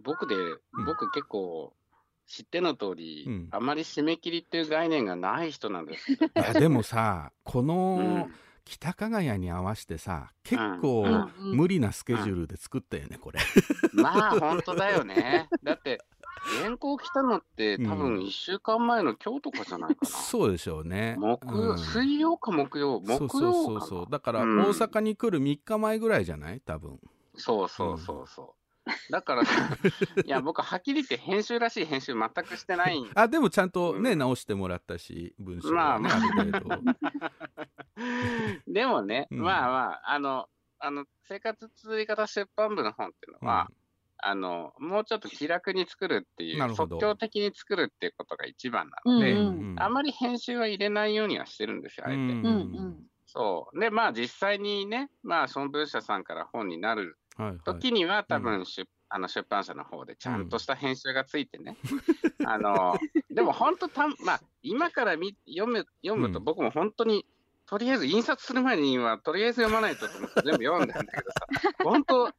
[0.04, 0.36] 僕で、
[0.86, 1.74] 僕結構
[2.26, 3.48] 知っての通り、うん。
[3.50, 6.18] あまり締め切りっていう概念がない人なんですよ。
[6.36, 8.32] いやでもさこうのん
[8.64, 13.40] 北加賀屋に合わせてさ結構うんうん無理なスケジュールで作ったよねこれ。
[13.92, 15.48] まあ本当だよね。
[15.62, 16.00] だって、
[16.62, 20.08] 原稿来たのって多分1週間前の今日とかじゃないかな。
[20.08, 21.16] そうでしょうね。
[21.18, 26.60] 木曜、うん水曜か木曜、木曜そうそうそうだからうん大阪に来る3日前ぐらいじゃない？
[26.60, 26.98] 多分。
[27.36, 28.62] そうそうそうそう。
[29.12, 37.66] だから、 いや、僕、はっきり言って編集らしい編集全くしてないんあでもちゃんとね直してもらったし文章はね、まあまあ。
[38.66, 39.40] でもね、うん。
[39.40, 43.70] まあまあ、あの、あの、生活続き方出版部の本っていうのは、
[44.18, 52.18] あの、もうちょっと気楽に作るっていう、即興的に作るっていうことが一番なので、うんあまり編集は入れないようにはしてるんですよ、あえて。
[52.18, 52.52] うんうんう
[52.88, 53.06] ん。
[53.26, 53.80] そう。
[53.80, 57.58] で、まあ実際にね、まあ、その文社さんから本になるはいはい。
[57.64, 61.76] 時には、多分出、あの出版社の方でちゃんとした編集がついてね。
[62.44, 62.98] あの、
[63.30, 67.26] でも本当た、まあ、今から見読む読むとうん僕も本当に
[67.72, 71.46] とりあえず印刷する前には、とりあえず読まないとと思って全部読んだんだけどさ、
[71.82, 72.32] 本当、あの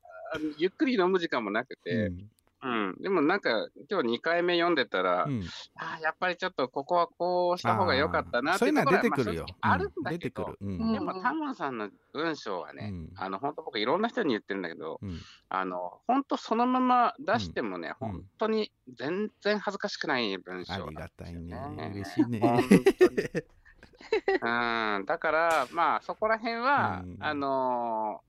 [0.60, 2.12] ゆっくり読む時間もなくて、
[2.62, 5.44] うん、でもなんか、今日2回目読んでたら、うん。
[5.76, 9.46] ああ、やっぱりちょっとここはこうした方が良かったなってそういうのは出てとこくるよ。
[9.60, 10.58] あるんだけど、出てくる。
[10.62, 10.78] うん。
[10.78, 10.94] うん。
[10.94, 13.12] でも、タモンさんの文章はね、うん。
[13.16, 15.20] あの、本当僕いろんな人に言ってるんだけど、うん。
[15.50, 18.12] あの、本当そのまま出してもね、うん。
[18.12, 21.90] 本当に全然恥ずかしくない文章ありなんですよがたいね。
[21.90, 21.92] ね。
[21.96, 22.40] 嬉しいね。
[24.42, 28.22] うん、だから、まあ、そこら辺は、うんあの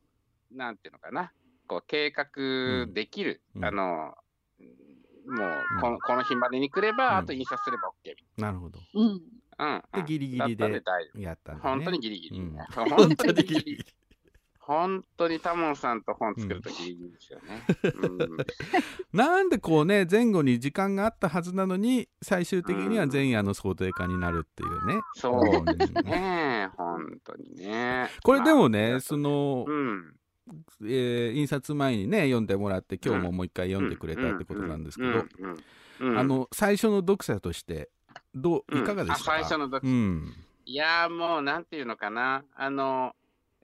[0.53, 1.33] ーなんていうのかな、
[1.67, 4.25] こう、計画できる、うんあのー
[5.27, 8.79] もうこの、この日までに来れば、うんあと印刷すれば OK みなるほど。
[8.95, 9.21] うん。
[9.57, 9.83] たいな。
[9.97, 10.05] うん。
[10.05, 10.83] で、ギリギリで。
[11.17, 11.71] やったんだね。
[11.71, 12.41] 本当にギリギリ。
[12.41, 13.77] うん本本当当にギリギ。
[13.77, 13.87] リ。
[14.67, 17.67] 本当にタモンさんと本作るとギリギリですよね。
[18.03, 18.19] うん
[19.13, 25.01] なんでこうね、前後に時間があったはずなのに、最終的には前夜の想定化になるっていうね。
[25.15, 26.71] そうですね。
[26.77, 28.09] 本当にね。
[28.23, 30.15] これでもまね、あそのう、ん。
[30.83, 35.57] えー印刷前にね、読んでもらって、今日ももう一回読んでくれたってことなんですけど、うんうん
[36.01, 37.91] うんあの、最初の読者として、
[38.35, 40.33] どう、うんいかがでしたか、あ最初の読者うん。
[40.67, 42.45] いやーもう、なんていうのかな。
[42.57, 43.15] あの、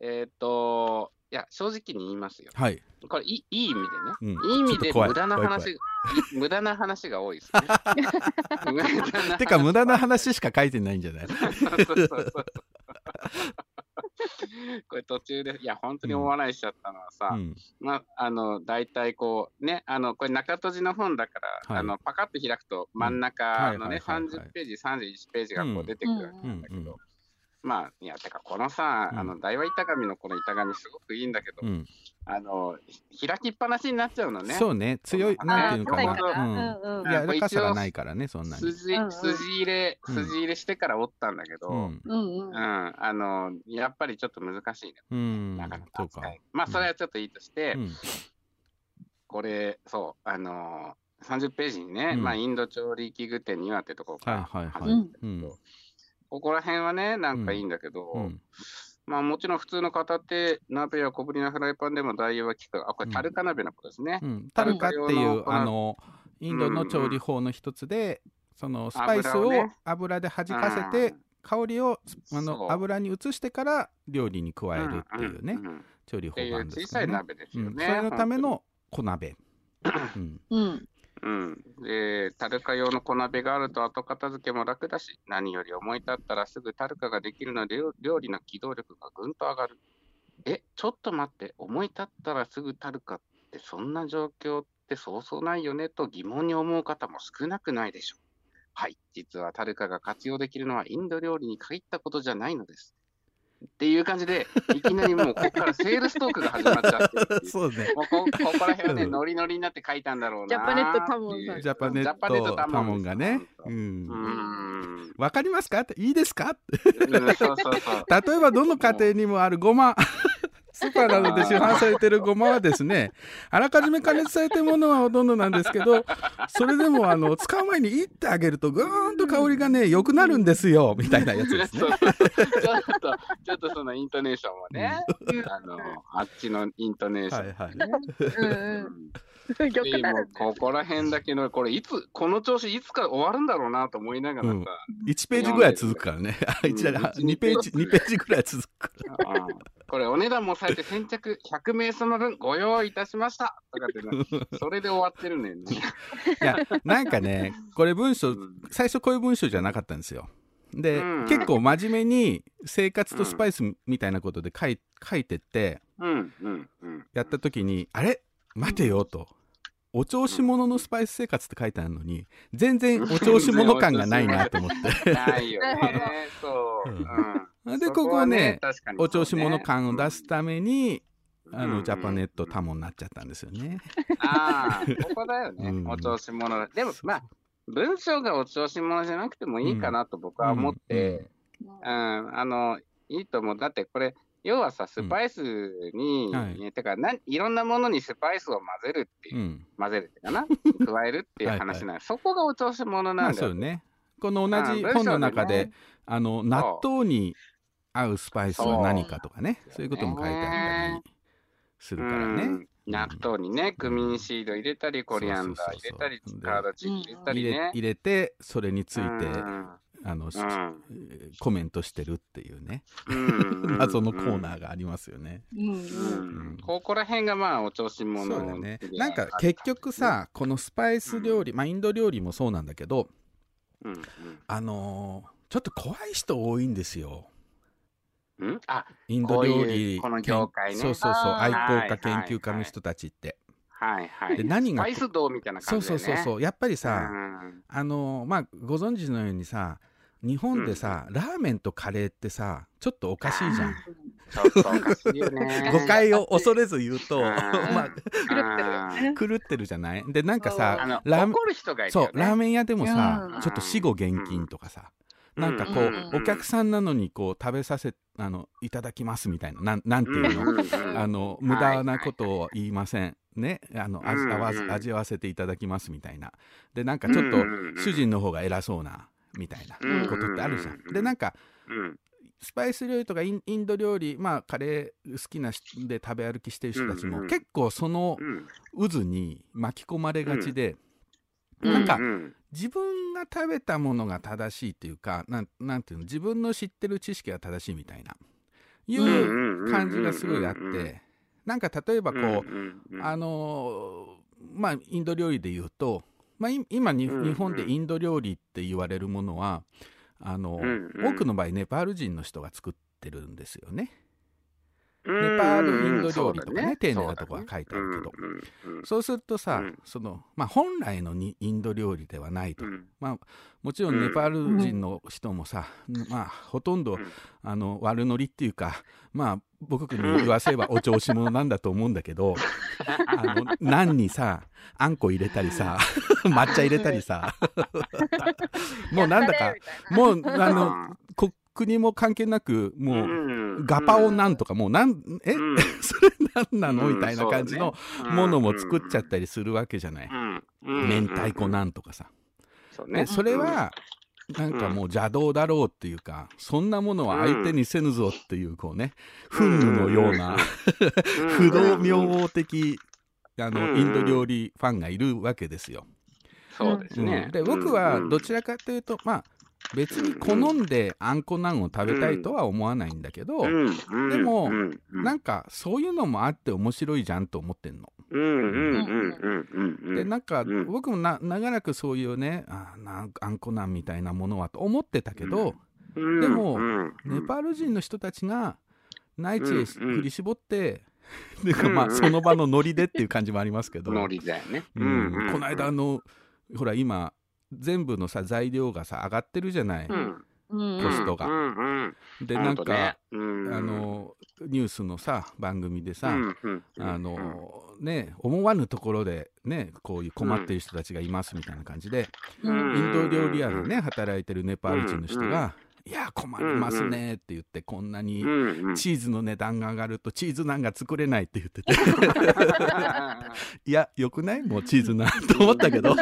[0.01, 2.51] えっ、と、いや、正直に言いますよ。
[2.55, 2.83] はい。
[3.09, 3.87] これ、いいいい意味でね。
[4.23, 4.51] うん。
[4.51, 5.79] いい意味で無駄な話、
[6.35, 7.61] 無駄な話が多いですね。
[9.39, 11.27] てか、無駄な話しか書いてないんじゃない？
[14.89, 17.57] これ途中で、いや、本当に大笑いしちゃったのはさ、うん。
[17.79, 21.81] まあ、あの、大体こう、ね、あの、これ中閉じの本だから、はい。
[21.81, 26.97] あの、パカッと開くと真ん中のね、はいはい30ページ、31ページがこう出てくるんだけど、
[27.63, 31.87] まあ、いや、てか、このさ、うんあの、大和板紙のこの板紙すごくいいんだけど、うん。
[32.25, 32.77] あの、
[33.11, 34.55] ひ開きっぱなしになっちゃうのね。
[34.55, 36.43] そうね、強い、なんていうのかな。
[36.43, 36.99] うんうん。
[37.01, 37.05] うん。
[37.05, 38.73] 柔らかさがないからね、そんなに。
[38.73, 42.01] 筋うんうん筋入れ、うん筋入れしてから折ったんだけど、ううん、ん。
[42.05, 42.57] うんうん。
[42.57, 44.95] あの、やっぱりちょっと難しいね。
[45.11, 45.57] うん。
[45.59, 46.23] なかなかそうか。
[46.53, 47.91] まあ、それはちょっといいとして、うん。
[49.27, 55.59] これ、そう、あのー、30ページにね、うんまあ、インド調理器具店にはってとこからはいはいはい始めてるけどうん
[56.31, 58.41] ここら辺はね、なんかいいんだけど、うん。
[59.07, 62.89] まあ、もちろん普通の片手鍋や小ぶりなフライパンでも代用は効く。
[62.89, 64.21] あ、これ、タルカ鍋のことですね。
[64.23, 64.49] うん。
[64.55, 65.99] タルカっていう、うんあの、
[66.39, 68.23] インドの調理法の一つで、
[68.55, 69.51] そのスパイスを
[69.85, 71.99] 油で弾かせて、香りを
[72.33, 77.09] あの油に移してから料理に加えるっていうね、んんんっ調理法ていうがあるんです小さい。
[77.09, 77.71] 鍋ですよね。
[77.71, 79.37] うんそれのための小鍋。
[80.17, 80.89] うんうん。
[81.23, 81.65] うん。
[81.83, 89.79] で、タルカ用の小鍋があると後片付けも楽だし、何より思い立ったらすぐタルカができるので、料理の機動力がぐんと上がる。
[90.47, 98.21] え、ちょっと待って、思い立ったらすぐタルカってそんな状況ってそうそうないよねと疑問に思う方も少なくないでしょう。
[98.73, 102.95] はい、実はタルカが活用できるのはインド料理に限ったことじゃないのです。
[103.63, 107.45] っていう感じで、いきなりもうここからセールストークが始まっちゃって。
[107.49, 107.93] そうね。
[107.95, 110.49] もうこここら辺はね、うんノリノリになって書いたんだろうな。
[110.49, 112.05] ジャパネットタモンさんジャパネッ
[112.47, 113.41] トタモンがね。
[113.67, 113.73] うん。
[113.73, 113.77] う
[114.15, 115.15] ん。
[115.19, 115.81] わかりますか？
[115.81, 116.57] っていいですか？
[117.09, 118.05] うんそうそうそう。
[118.31, 119.95] 例えばどの家庭にもあるごま。
[120.81, 123.13] スーパーなどで市販されてるごまはですね、
[123.51, 126.07] あらかじめ加熱されてるものはほとんどなんですけど、
[126.49, 131.81] それでもあの使う前にいってあげるとぐーんと香りがね、良くなるんですよ、みたいなやつですね。
[131.81, 131.93] ちょっ
[132.99, 133.15] と、
[133.45, 135.05] ちょっとそのイントネーションもね、
[135.47, 135.79] あの、
[136.15, 138.91] あっちのイントネーション。
[140.01, 140.29] もう。
[140.35, 144.65] ここら辺だけの、これいつ、この調子いつか終わるんだろうなと思いながらさ、うん。
[145.11, 146.37] 1ページぐらい続くからね。
[146.47, 146.95] あ一うん。
[147.27, 149.45] 2ページ、2ページぐらい続くから。
[149.45, 149.59] うん。
[149.89, 155.77] これお値段もされて先着100名様分ご用意いたしましたとかってね、それで終わってるねんね。
[156.41, 160.29] いや、なんかね、これ文章う、ん最初こういう文章じゃなかったんですよ。
[160.73, 167.07] で、うん結構真面目に生活とスパイスみたいなことで書い書いてって、うん、うん、うん。
[167.13, 168.23] やった時に、あれ？
[168.55, 169.29] 待てよと。
[169.93, 174.71] お調子者のスパイス生活って書いてあるのに、全然お調子者感がないなと思っ
[175.05, 175.13] て。
[175.13, 176.29] ないよね。
[176.41, 176.91] そう。
[177.67, 177.79] うん。
[177.79, 178.61] で、そここはね、
[178.99, 181.03] お調子者感を出すために、
[181.53, 183.79] あの、うんジャパネットタモになっちゃったんですよね。
[184.21, 185.73] ああ、ここだよねう。
[185.73, 186.69] んお調子者だ。
[186.69, 187.23] でも、まあ、
[187.67, 191.27] 文章がお調子者じゃなくてもいいかなと僕は思って、
[191.61, 192.79] うん、あの、
[193.09, 193.59] いいと思う。
[193.59, 195.43] だってこれ、要はさ、スパイス
[195.93, 196.73] に、はい。
[196.73, 199.67] てかなん、いろんなものにスパイスを混ぜるっていうう、ん。
[199.77, 200.47] 混ぜるっていうかな、
[200.87, 203.49] 加えるっていう話なの、そこがお調子者まあなんだよ。
[203.49, 203.83] そうね。
[204.21, 205.71] この同じ本の中で、
[206.07, 207.37] あの、納豆に
[207.93, 211.03] 合うスパイスは何かとかね、そういうことも書いてあったり
[211.79, 212.43] するからね。
[212.45, 212.69] うん。
[212.87, 217.71] 納豆にね、クミンシード入れたり、コリアンダー入れたりカードチキン入れたりね。
[217.73, 219.69] 入れて、それについて、うん
[220.03, 220.83] あの、しうん。
[221.39, 225.45] コメントしてるっていうね、うん 謎のコーナーがありますよね。
[225.57, 226.53] うんううん。
[226.55, 228.79] んここら辺がまあお調子そう者だよね。
[228.79, 228.89] で。
[228.99, 233.09] なんか結局さ、このスパイス料理、まあインド料理もそうなんだけど、
[233.85, 234.03] うんうん。
[234.47, 237.29] あのーちょっと怖い人多いんですよ。
[238.39, 238.61] うん？
[238.69, 240.81] あインド料理うこの業界ね。
[240.81, 241.33] そうそうそう。
[241.33, 243.37] あ愛ー好家研究家の人たちって、
[243.69, 245.89] はいはいで何がスパイス道みたいな感じね。
[245.89, 247.65] そうそうそうやっぱりさ、うん。
[247.67, 249.81] あのーまあご存知のようにさ
[250.23, 253.75] 日本でさ、ラーメンとカレーってさちょっとおかしいじゃん。
[255.73, 257.21] 誤解を恐れず言うと
[259.19, 259.67] 狂ってる。
[259.67, 260.05] じゃない？
[260.13, 263.41] でなんかあさのラーメン屋でもさ、うん。
[263.41, 264.91] ちょっと死後現金とかさ、
[265.37, 266.11] なんかこう、うん。
[266.15, 270.49] お客さんなのにこう食べさせあのいただきますみたいななんなんていうの、うん。
[270.49, 270.59] うん。
[270.59, 270.65] うん。
[270.99, 273.61] あの無駄なことを言いません、ね。
[273.75, 276.33] あの味わせ味合わせていただきますみたいな。
[276.75, 277.43] でなんかちょっとうん。
[277.43, 277.69] うん。
[277.69, 277.77] うん。
[277.77, 279.77] 主人の方が偉そうなみたいな
[280.09, 281.35] ことってあるじゃん、でなんか
[281.69, 281.99] うん。
[282.43, 288.49] スパイス料理とかインド料理まあカレー好きな人で食べ歩きしてる人たちも、結構そのうん。
[288.91, 290.77] 渦に巻き込まれがちで、
[291.61, 291.73] うん。
[291.73, 292.35] なんかうん。
[292.53, 298.17] 自分が食べたものが正しいっていうかなんなんていうの自分の知ってる知識が正しいみたいな
[298.89, 301.01] いう感じがすごいあって
[301.45, 304.21] なんか例えばこう、あのー
[304.53, 306.03] まあインド料理で言うと、
[306.41, 309.63] まあ、い今日本でインド料理って言われるものは
[310.19, 310.71] あの、
[311.03, 313.91] 多くの場合ネパール人の人が作ってるんですよね。
[315.05, 318.03] うんネパールインド料理とかねそうだ丁寧なとこは書いてあるけど。
[318.05, 318.85] そうだねうんうん。
[318.85, 319.79] そうするとさ、うん。
[319.85, 322.87] そのまあ、本来のにインド料理ではないと、うん。
[323.01, 323.19] まあ、
[323.63, 325.67] もちろんネパール人の人もさ、
[326.11, 327.07] まあ、ほとんど、うん。
[327.43, 328.83] あの悪ノリっていうか、
[329.13, 332.35] まあ、僕に言わせればお調子者なんだと思うんだけど
[333.07, 334.43] あのナンにさ
[334.79, 335.77] あんこ入れたりさ
[336.25, 337.35] 抹茶入れたりさ。
[338.93, 339.55] もうなんだか
[339.91, 341.10] もうあのこ
[341.55, 345.57] 国も関係なくもう、うんガパオなんとかもうなんえ、うん。
[345.83, 346.11] それ
[346.61, 346.89] なんなの？
[346.89, 347.75] うんみたいな感じの
[348.11, 350.11] ものも作っちゃったりするわけじゃない、
[350.63, 352.07] 明太子なんとかさ、
[352.87, 353.01] ね。
[353.01, 353.71] でそれは
[354.39, 358.93] なんかもう邪道だろうっていうかそんなものは相手にせぬぞっていうこうね
[359.31, 360.37] 憤怒のような
[361.37, 362.79] 不動明王的
[363.39, 365.87] あのうんインド料理ファンがいるわけですよ。
[366.57, 367.25] そうですね。
[367.27, 367.33] うん。
[367.33, 369.25] で僕はどちららかというとまあ
[369.75, 374.51] 別に好んであんこなんを食べたいとは思わないんだけど、でも
[374.91, 377.93] なんかそういうのもあって面白いじゃんと思ってんの。
[379.95, 380.67] でなんかうん。
[380.67, 385.55] 僕もな長らくそういうねあなんあんこなんみたいなものはと思ってたけど、
[385.97, 388.57] うんでもうんネパール人の人たちが
[389.17, 389.65] 内地へうん。
[389.67, 390.83] 振り絞って、
[391.41, 394.65] っていうかまあその場のノリでっていう感じもありますけど、ノリだよね。
[394.75, 396.01] うんこの間あの
[396.57, 397.13] ほら今
[397.53, 400.25] 全部のさ材料がさ上がってるじゃない、うん。
[400.51, 400.83] うん。
[400.83, 401.27] コストが。
[401.27, 402.97] うんうんでなんか、ね。
[403.13, 412.09] うんあのニュースのさ番組でさ、うんうんあのね思わぬところでねこういう困ってる人たちがいますみたいな感じで、
[412.43, 412.77] うん。
[412.77, 418.21] インド料理屋でね働いてるネパール人の人が「いや困りますね」って言ってこんなに
[418.75, 421.73] チーズの値段が上がるとチーズナンが作れないって言ってて。
[423.65, 424.43] いやよくない？
[424.43, 425.95] もうチーズナンと思ったけど。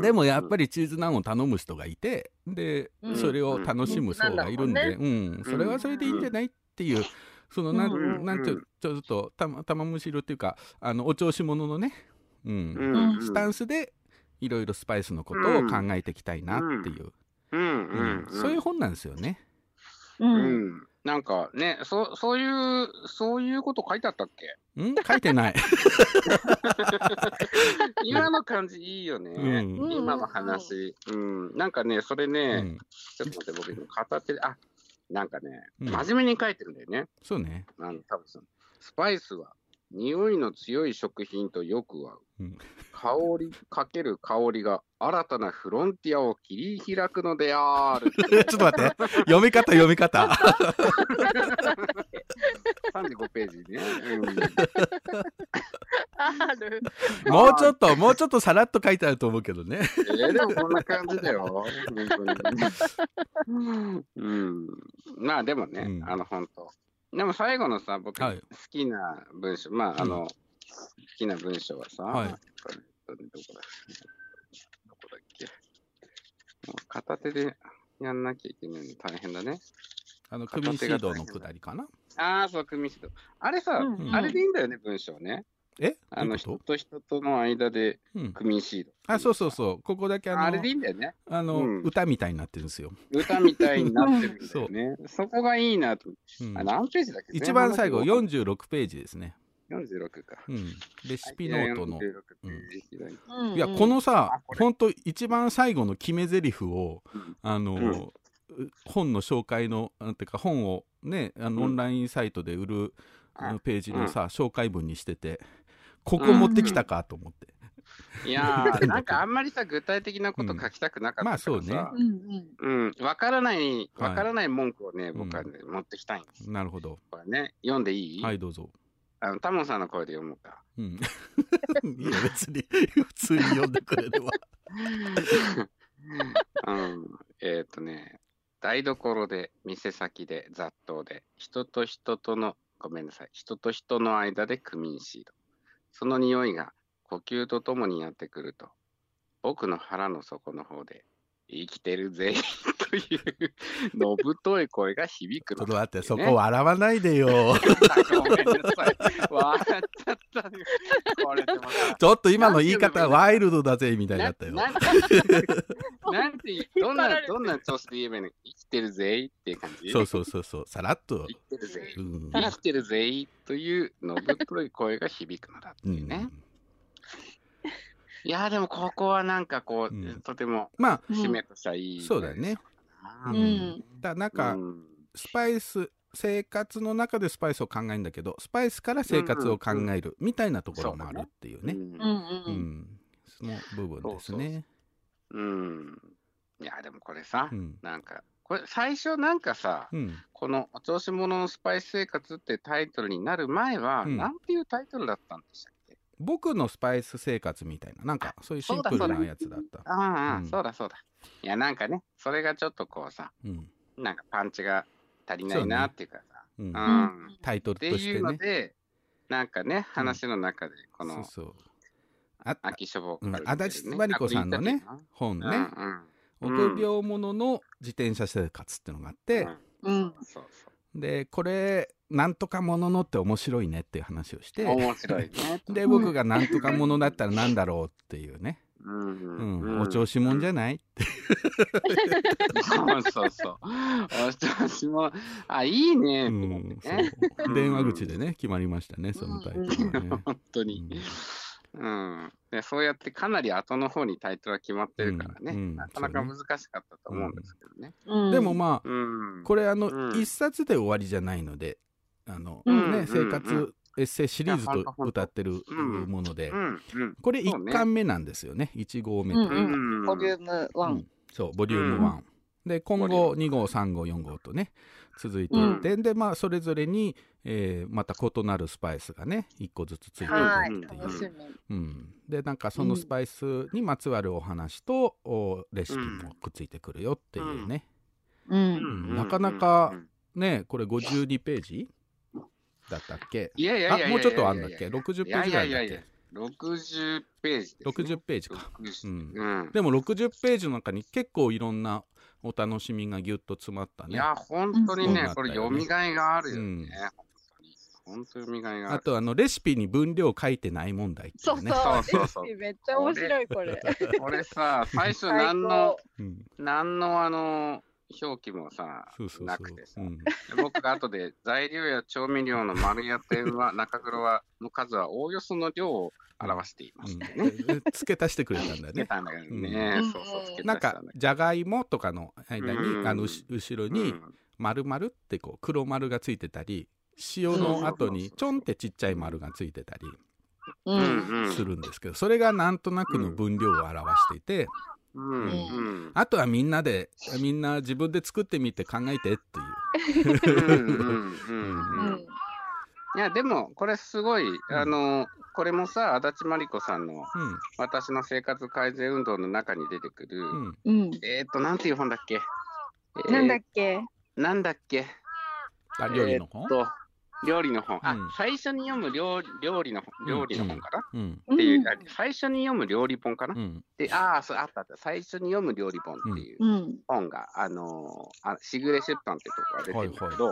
[0.00, 3.16] でもやっぱりチーズナンを頼む人がいてでうん。
[3.16, 5.06] それを楽しむ層がいるんで、うう
[5.40, 6.46] ん、それはそれでいいんじゃない？
[6.46, 7.04] っていう
[7.50, 11.92] そのなうんんなんていうちょっとたま玉むしろっていうかあのお調子者のね、
[12.44, 13.22] うんうん。
[13.22, 13.92] スタンスで
[14.42, 17.12] いろいろスパイスのことを考えていきたいなっていう、
[17.52, 17.60] うん。
[17.60, 17.70] ううん。
[18.24, 18.26] ん。
[18.30, 19.40] そういう本なんですよね。
[20.18, 20.66] ううん。
[20.68, 24.46] んなんかねそうそういうそういうこと書いてあったっけ？
[24.82, 24.94] ん？
[25.06, 25.54] 書いてない。
[28.04, 29.92] 今の感じいいよね、うん。
[29.92, 32.78] 今の話、うん、なんかね、それね、うん。
[33.16, 34.56] ちょっと待って、僕今片手で、あ
[35.10, 35.90] なんかね、うん。
[35.90, 37.06] 真面目に書いてるんだよね。
[37.22, 37.64] そうね。
[37.78, 38.44] あの多分その
[38.80, 39.52] スパイスは
[39.92, 42.20] 匂いの強い食品とよく合う。
[42.40, 42.58] うん
[43.02, 48.12] 香りかける香りが新たなフロンティアを切り開くのである。
[48.46, 49.08] ちょっと待って。
[49.24, 50.28] 読み方読み方。
[52.94, 53.80] 35ページね。
[56.16, 56.80] ある。
[57.26, 59.78] もうちょっともうちょっとさらっと書いてあると思うけどね。
[59.78, 61.64] うん、えーでもこんな感じだよ。
[61.90, 64.04] 本当に。
[64.16, 64.68] うん。
[65.16, 66.70] まあでもね、うんあの本当。
[67.12, 70.34] でも最後のさ、僕はい好きな文章、まああの、好
[71.18, 72.38] きな文章はさ、はいどこ
[72.68, 75.44] だどこだっけ？
[76.66, 77.56] もう片手で
[78.00, 79.60] やんなきゃいけないの大変だね。
[80.30, 81.86] あのクミンシードのくだりかな。
[82.16, 83.10] ああ、そう、組みシート。
[83.38, 85.44] あれさ、うんうんあれでいいんだよね、文章ね。
[85.80, 85.96] え？
[86.10, 88.92] あの、人と人との間でうん、クミンシード。
[89.06, 89.82] あそうそうそう。
[89.82, 91.14] ここだけあのあれでいいんだよね。
[91.26, 91.82] あの、うん。
[91.82, 94.96] 歌みたいになってるんですよ、歌みたいになってるんだよね。
[95.06, 96.10] そこがいいなと。
[96.40, 96.58] うん。
[96.58, 97.36] あ、何ページだっけ？
[97.36, 99.34] 一番最後前半46ページですね、
[99.70, 100.36] 46か。
[100.48, 100.66] うん、
[101.08, 104.58] レシピノートの、46ページだねいやこのさあこれ。
[104.58, 107.36] 本当一番最後の決め台詞をうん。
[107.42, 108.12] あの、
[108.84, 111.62] 本の紹介のなんていうか本をねあのうん。
[111.64, 112.94] オンラインサイトで売る、
[113.64, 115.40] ページのさ、紹介文にしてて
[116.04, 117.52] ここ持ってきたかと思って、
[118.24, 119.00] いやー、な。
[119.00, 122.92] んかあんまりさ、具体的なこと書きたくなかったからまあそうさ、うんうん。
[122.98, 123.90] うん、わからない、はい。
[124.10, 126.50] わからない文句をね、僕はね、持ってきたいんです。
[126.50, 126.98] なるほど。
[127.10, 128.22] これね、読んでいい？
[128.22, 128.70] はいどうぞ。
[129.20, 130.62] あの、タモンさんの声で読むか。
[130.78, 130.84] うん。
[132.00, 134.30] いや別に普通に読んでくれれば
[136.66, 138.20] うん、えっ、とね、
[138.60, 145.32] 台所で、店先で、雑踏で、人と人との、ごめんなさい、人と人の間でクミンシード。
[145.92, 146.72] その匂いが
[147.04, 148.70] 呼吸とともにやってくると、
[149.42, 151.04] 僕の腹の底の方で、
[151.52, 152.34] 生きてるぜ。
[152.90, 155.58] という、のぶとい声が響くの。
[155.58, 157.26] ちょっと待ってそねこ笑わないでよ。
[158.10, 158.96] ごめんなさい。
[159.30, 159.82] 笑っ
[161.98, 164.52] ちょっと今の言い方ワイルドだぜみたいだったよ。
[164.52, 168.30] ななんて、どんな、どんな調子で言えばいいの？
[168.44, 169.90] 生きてるぜっていう感じ？
[169.90, 170.64] そうそうそうそう。
[170.66, 171.26] さらっと。
[171.28, 171.94] 生きてるぜ。
[171.96, 172.30] うん。
[172.32, 176.16] 生きてるぜというのぶとい声が響くのだってういうね。
[176.24, 176.32] ん
[178.24, 180.20] いやーでもここはなんかこう、うん。
[180.22, 182.56] とてもまあ締めとしてはいい、そうだよね。
[183.26, 183.36] ううん。
[183.36, 184.84] んだなんか、うん。
[185.14, 194.64] スパイス生活の中でスパイスを考えるんだけどスパイスから生活を考えるみたいなところもあるっていうね、うんその部分ですね。
[195.30, 195.98] うん。
[196.60, 197.76] いやでもこれさ、うん。
[197.82, 200.14] なんか、これ最初なんかさ、うん。
[200.32, 204.16] このお調子者のスパイス生活ってタイトルになる前は、うん。
[204.16, 205.71] なんていうタイトルだったんでした
[206.22, 209.80] 僕のスパイス生活みたいななんかそういうシンプルなやつだった。
[209.84, 210.96] ああ、うんそうだそうだ。
[211.42, 213.68] いや、なんかね、それがちょっとこうさ、うん。
[213.98, 214.86] なんかパンチが
[215.26, 216.66] 足りないなっていうかさ、うん。
[216.66, 217.26] うん。
[217.34, 218.52] っタイトルていうのとしてね。
[218.52, 218.74] で、
[219.28, 221.54] なんかね、話の中で、この、そうそう。
[222.44, 226.02] あ秋書房うんからね、足立真理子さんのね本ね、あ
[226.40, 226.82] これ言ったっけな。
[226.82, 229.46] 臆病者の自転車生活っていうのがあって、
[229.82, 230.14] うん。
[230.22, 230.44] そう。
[230.94, 234.64] でこれなんとかもののって面白いねっていう話をして。
[234.64, 235.30] 面白いね。
[235.68, 239.78] で僕がなんとかものだったらなんだろうっていうね、うんううん。
[239.78, 241.04] んお調子もんじゃないって。
[242.62, 243.58] そうそうそう。
[244.28, 245.12] お調子も、
[245.48, 246.78] あ、いいねうん
[247.54, 250.10] 電話口でね決まりましたねそのタイトルはね。
[250.24, 251.00] 本当に。
[251.74, 255.76] うん、でそうやってかなり後の方にタイトルが決まってるからね、うんうん。
[255.76, 257.94] なかなか難しかったと思うんですけどね。
[258.04, 258.30] うん。
[258.30, 260.20] でもまあうん、これあのうん。
[260.20, 261.78] 一冊で終わりじゃないので
[262.34, 266.06] あのうんうんね生活エッセイシリーズと歌ってるうん。
[266.10, 266.50] もので。
[266.50, 267.14] うんうん。
[267.20, 267.72] これそうね。
[267.72, 268.70] 1巻目なんですよね。
[268.74, 270.04] 1号目という。
[270.04, 270.92] ボリューム1。
[270.92, 271.06] うん。
[271.32, 272.22] そうボリューム1、
[272.66, 274.70] で今後2号3号4号とね
[275.18, 280.68] 続いていって、でまあそれぞれに、えーまた異なるスパイスがね1個ずつついていくはい。
[280.68, 281.32] っていう。
[281.70, 287.84] うん、でなんかそのスパイスにまつわるお話と、おレシピもくっついてくるよっていうね、
[288.48, 288.56] う。
[288.56, 289.12] うん。
[289.12, 289.16] ん。
[289.16, 289.94] なかなか
[290.34, 291.88] ねこれ52ページ
[292.92, 293.50] だったっけ？
[293.56, 295.82] いやいやいやいやあもうちょっとあんだっけ？60ページぐらいだっいやいやいや。
[295.84, 296.00] いけや
[296.32, 298.14] 60ページです、ね。
[298.14, 298.70] 60ページか。
[298.80, 299.32] 60うん。
[299.34, 299.70] うん。
[299.72, 302.04] でも60ページの中に結構いろんな
[302.42, 304.14] お楽しみがぎゅっと詰まったね。
[304.14, 306.62] いや、本当にね、うんこれ読みがいがあるよね。
[306.62, 306.88] うん。
[308.04, 308.96] 本当に読みがいがある。
[308.96, 311.32] あとあのレシピに分量書いてない問題ね。
[311.36, 311.70] そううそう。
[311.70, 312.46] そうそうそう。
[312.46, 313.82] レシピめっちゃ面白い、これ。
[314.18, 315.96] これさ、最初最何の
[316.56, 317.84] 何のあの、
[318.20, 319.06] 表記もさ
[319.40, 320.18] なくてさ、そう、うん
[320.56, 327.52] 僕が後で材料や調味料の丸や点は 中黒はの数はおおよその量を表していますってね。
[327.68, 329.06] うん、付け足してくれたんだよつけね。
[329.06, 330.00] たんだけどね。
[330.02, 330.12] うん。
[330.12, 333.06] そうそう、つけなんかたんだけじゃがいもとかの間に、うん。
[333.06, 334.14] あの後ろどに
[334.58, 336.88] 丸々ってこう黒丸がついてたり
[337.36, 340.06] 塩の後にちょんってちっちゃい丸がついてたり
[340.86, 340.92] う。
[340.92, 341.52] うんん。
[341.52, 344.66] するんですけどそれがなんとなくの分量を表していて
[345.14, 346.10] うんうん。
[346.14, 347.10] あとはみんなで
[347.40, 350.40] みんな自分で作ってみて考えてっていう。
[350.46, 352.12] うんうんうんううん。
[352.14, 352.18] ん。
[353.14, 357.26] いやでもこれすごい、あのこれもさ足立真理子さんの
[357.76, 360.46] 「私の生活改善運動」の中に出てくる、
[360.84, 361.10] うん。
[361.22, 362.40] えっ、ー、となんていう本だっけ、
[363.16, 364.00] えーなんだっけ？
[364.36, 365.04] なんだっけ？
[365.98, 366.62] あ料理の本？
[366.62, 367.01] えーっと
[367.46, 368.00] 料理の本。
[368.02, 368.30] あ、うん。
[368.36, 371.42] 最初に読む料料理の本、料理の本かな、うん。
[371.52, 373.84] っていう、最初に読む料理本かな、うん。
[373.98, 374.96] で、ああ、そう、あったあった。
[374.96, 376.98] 最初に読む料理本っていううん。
[377.06, 380.50] 本が、あのーあ、しぐれ出版ってとこが出てるんだけど、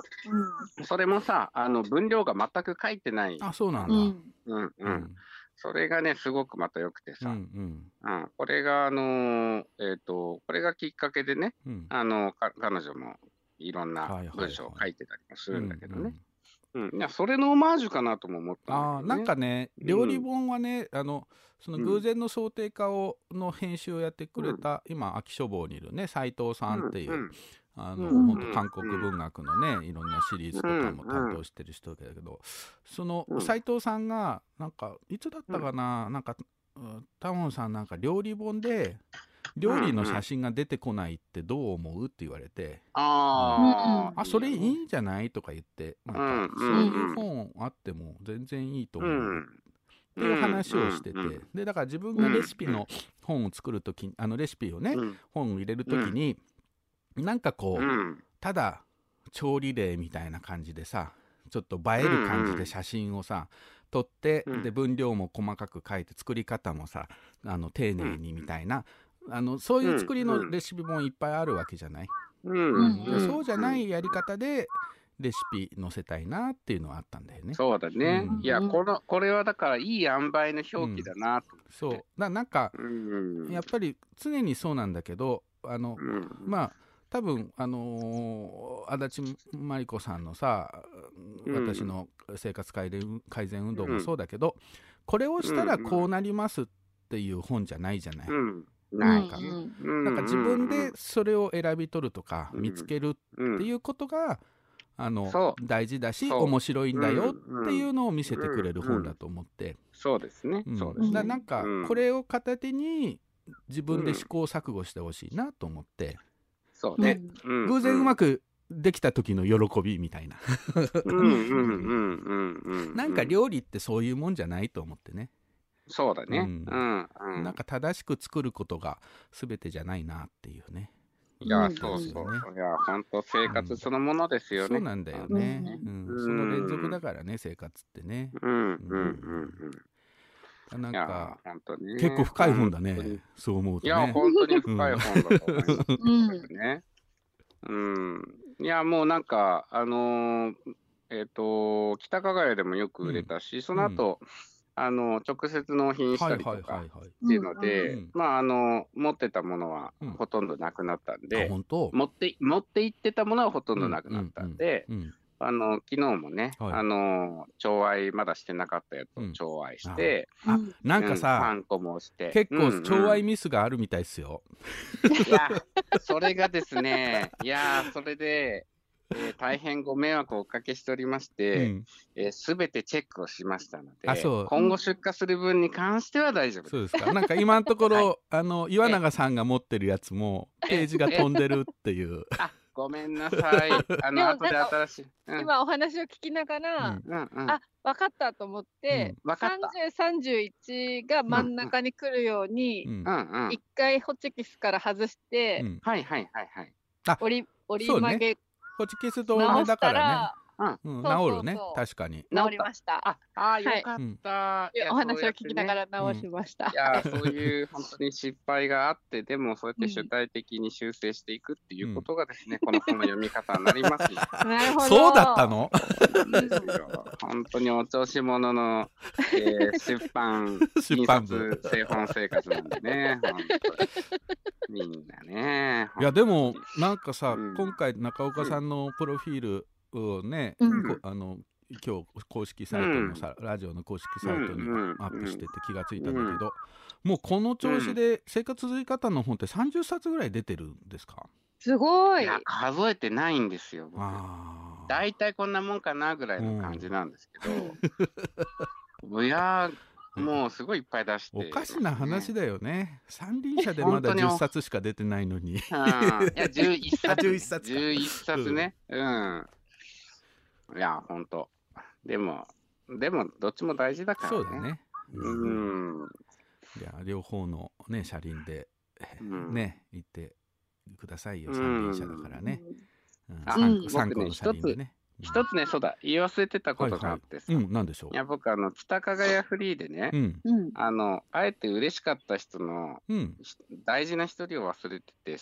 [0.81, 3.39] うそれもさ、あの、分量が全く書いてない。
[3.41, 4.23] あそうなんだ、ん。
[4.47, 4.75] うん、う。
[4.79, 4.93] うん。
[4.93, 5.15] ん
[5.63, 7.93] それがね、すごくまた良くてうんさ、うん。
[8.03, 11.87] うん、これが、あのーえっ、と、これがきっかけでね、うん。
[11.91, 13.17] あの、か彼女も
[13.59, 14.37] いろんなはいはいはい。
[14.39, 16.01] 文章を書いてたりもするんだけどね。
[16.01, 16.21] うんうん
[16.75, 19.87] うん、いや、それのオマージュかなとも思ったあーなんかねうん。
[19.87, 21.27] 料理本はね、あの
[21.61, 21.85] そのうん。
[21.85, 27.31] 偶然の想定家をの編集をやってくれた、今秋書房にいるね斉藤さんっていう、うん。
[27.77, 28.27] あの、うん。
[28.27, 32.41] 本当韓国文学のねいろんなシリーズとかも担当してる人だけど、
[32.85, 33.41] そのうん。
[33.41, 36.37] 斉藤さんがなんかいつだったかな、なんか
[36.77, 38.97] うんタモンさんなんか料理本で
[39.57, 45.97] 料理の写真が出てこないってどう思うって言われて、ああ、あそれいいんじゃないとか言って。
[46.05, 49.43] なんかうんそういう本あっても全然いいと思う、うん。
[49.43, 49.45] っ
[50.15, 52.87] ていう話をしてて、うんうんでだから自分がレシピの
[53.23, 55.17] 本を作るときあのレシピをね、うん。
[55.33, 56.37] 本を入れるときに、
[57.17, 58.23] なんかこう、うん。
[58.41, 58.83] ただ
[59.33, 61.13] 調理例みたいな感じでさ
[61.51, 63.49] ちょっと映える感じで写真をさ、
[63.91, 64.63] 撮って、うん。
[64.63, 67.09] で分量も細かく書いて作り方もさ
[67.45, 68.85] あの丁寧にみたいな、
[69.29, 72.09] あのそういう作りのレシピ本いっぱいあるわけじゃない、
[72.45, 73.05] うん。
[73.05, 74.69] でそうじゃないやり方で
[75.19, 77.55] レシピ載せたいなっていうのはあったんだよね。
[77.55, 78.27] そうだね。
[78.29, 81.49] うんいや、この、これはだからいい塩梅の表記だなと。
[81.71, 83.49] そうななんかうん。
[83.51, 86.29] やっぱり常にそうなんだけどあの、うん。
[86.47, 86.73] まあ
[87.11, 90.85] 多分あのー足立真理子さんのさ、
[91.47, 94.57] うん私の生活改善改善運動もそうだけど、
[95.05, 96.65] これをしたらこうなりますっ
[97.09, 98.65] ていう本じゃないじゃない、うん。
[98.93, 99.75] ないかうん。
[99.83, 104.41] うんなんか自分でそれを選び取るとかうん見つけるうんっていうことが、
[104.97, 110.65] あのそ大事だし面白いんだよっていうのを見せてくれる本だと思って、そうですね。
[110.67, 110.73] う。
[110.73, 110.77] ん。
[110.77, 111.13] そうですね。
[111.13, 111.87] だなんかうん。
[111.87, 113.19] これを片手に
[113.69, 116.19] 自分で試行錯誤してほしいなと思って、
[116.73, 117.21] そうね。
[117.45, 118.37] 偶然うまく。
[118.39, 120.37] くできた時の喜びみたいな。
[122.95, 125.29] なんか料理ってそういうもんじゃないと思ってね、
[125.91, 126.39] そうだね。
[126.39, 127.45] ううんんうん。
[127.45, 128.99] なんか正しく作ることが
[129.33, 130.91] 全てじゃないなっていうね
[131.41, 132.31] いやう、んそうそう。
[132.31, 134.69] ねいや、本当生活そのものですよね。
[134.69, 139.55] そうなんだよね、うんうんその連続だからね生活ってねうんうんうん
[140.73, 140.81] うん。
[140.81, 141.95] なんか、本当ね。
[141.95, 145.85] 結構深い本だねそう思うといや、ね本当に深い本だと思います。
[145.99, 146.11] う
[146.55, 146.85] んね。
[147.69, 148.23] うん。
[148.61, 150.55] いや、もうなんか、あのー
[151.11, 154.21] えっ、と、北加賀屋でもよく売れたし、その後、
[154.75, 156.93] あの、直接納品したはいりとかっ
[157.29, 160.11] ていうので、うんまあ、あの、持ってたものはうん。
[160.13, 161.91] ほとんどなくなったんあで、本当？
[161.93, 166.73] 持って、持って行ってたものはほとんどなくなったんで、うんあの、昨日もね、はい。
[166.75, 169.33] あの、調愛、まだしてなかったやつをうん。
[169.33, 171.57] 調愛して、あうんうんなんかさ、
[172.01, 172.31] して。
[172.33, 174.43] 結構うん調愛ミスがあるみたいですよ、
[175.27, 175.49] いや、
[176.01, 178.67] それがですね、いや、それで、
[179.17, 181.85] えー大変ご迷惑をおかけしておりましうて、ん
[182.33, 184.45] すべてチェックをしましたのであそう。
[184.47, 186.71] 今後出荷する分に関しては大丈夫です。
[186.71, 187.13] そうですか。
[187.13, 187.97] なんか今のところ、
[188.31, 193.71] はあの岩永さんが持ってるやつもページが飛んでるっていう、 あ、ごめんなさい。
[194.03, 195.07] あの、後で新しい。
[195.27, 195.41] うん。
[195.41, 197.03] 今お話を聞きながら、うん。
[197.05, 197.51] うんうん。
[197.51, 199.31] あ分かったと思って、うん。
[199.31, 199.71] わかった。
[200.03, 200.53] 30、
[201.03, 203.05] 31が真ん中に来るように、うん。
[203.05, 203.53] うんうん。
[203.53, 205.79] 一回ホチキスから外して、うん。
[205.83, 206.73] はいはいはいはい。
[207.21, 208.39] 折り折り曲げ
[208.81, 210.40] ホチキスと直しただから、ね、
[210.83, 213.01] うん、治るね確かに治りました。
[213.09, 214.73] あ、あよかった。
[214.91, 215.71] お話を聞きなが。
[215.75, 216.67] ら直しました。
[216.67, 224.21] いやーそういう本当に失敗があって、 でもそうやって主体的に修正していくっていうことがですね、この本の読み方になりますよ。
[224.45, 224.87] なるほど。
[224.87, 225.71] そうだったの？
[227.21, 228.91] 本当にお調子者の、
[229.35, 235.91] えー出版、 出版部印刷製本生活なんでね、本当にみんなね。
[236.01, 239.67] いやでもなんかさ、うん今回中岡さんのプロフィール
[239.99, 240.89] をね、うん。
[240.89, 241.39] こあの
[241.85, 246.53] 今日公式サイトのさ、ラジオの公式サイトにうんアップしてて気がついたんだけど、
[247.05, 251.27] もうこの調子で生活続き方の本って30冊ぐらい出てるんですか、
[251.61, 252.25] すごい。
[252.25, 253.91] いや数えてないんですよ。
[254.89, 257.49] 大体こんなもんかなぐらいの感じなんですけ
[259.07, 263.01] ど、 いやー、もうすごいいっぱい出して、おかしな話だよね。
[263.09, 265.53] 三輪車でまだ本当に10冊しか出てないのに。
[265.53, 265.57] うん。
[265.57, 267.11] いや、11冊。
[267.11, 267.79] あ11冊か。
[267.79, 268.75] 11冊ね。
[268.89, 269.47] うん。
[270.77, 271.49] いや、ほんと。
[272.05, 272.47] でも、
[272.89, 274.37] でも、どっちも大事だからね。
[274.37, 274.61] そうだ。
[274.61, 274.81] ね、
[275.15, 276.09] うん。
[276.81, 278.69] いや両方のね車輪で、
[279.21, 279.55] うん。
[279.55, 280.35] ね行って
[280.99, 281.51] くださいよ。
[281.51, 282.61] うん三輪車だからね、
[283.29, 283.43] うん。
[283.45, 284.95] あ三僕ね三個の車輪でね。
[285.23, 288.17] 一つね、そうだ、言い忘れてたことがあってさ、いうん、なんでしょう？
[288.17, 290.71] や、僕、あの、北かがやフリーでね、うん、うん。
[290.73, 293.55] あの、あえて嬉しかった人のうん、ひ
[293.85, 295.37] 大事な一人を忘れてて、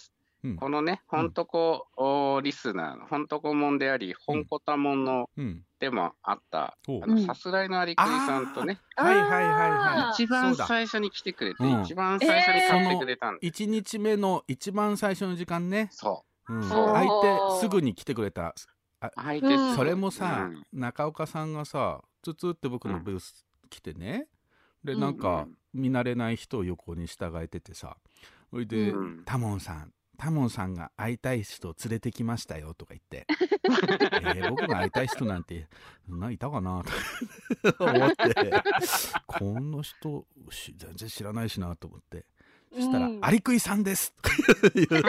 [0.44, 0.56] うん。
[0.56, 5.64] このね、ほんとこ、おリスナーの、ほんとこもんであり、ほんこたもんの、うん。
[5.80, 6.96] でもあった、ほう。
[6.98, 7.04] うん。
[7.04, 10.12] あの、さすらいのありくりさんとね、はいはいはいはい。
[10.12, 15.88] 一番最初に来てくれて、うん一番最初に買ってくれたんで、1日目の一番最初の時間ね。
[15.92, 16.54] そう。
[16.58, 16.94] ん、そう。
[16.94, 18.54] 相手すぐに来てくれた。
[19.02, 19.76] う、相手うん。
[19.76, 20.80] それもさ、うん。
[20.80, 24.28] 中岡さんがさ、つつって僕のブース来てね。
[24.84, 25.00] で、うん。
[25.00, 27.96] なんか、見慣れない人を横に従えててさ。
[28.50, 29.22] それで、うん。
[29.24, 33.26] タモンさん、タモンさんが会いたい人を連れてきましたよとか言って。
[34.36, 35.68] えー僕が会いたい人なんて、
[36.08, 36.82] ないたかな？
[37.78, 38.16] と 思って、
[39.26, 42.26] こんな人し全然知らないしなと思って。
[42.74, 44.36] そしたら、うんアリクイさんですとか
[44.74, 44.96] 言って。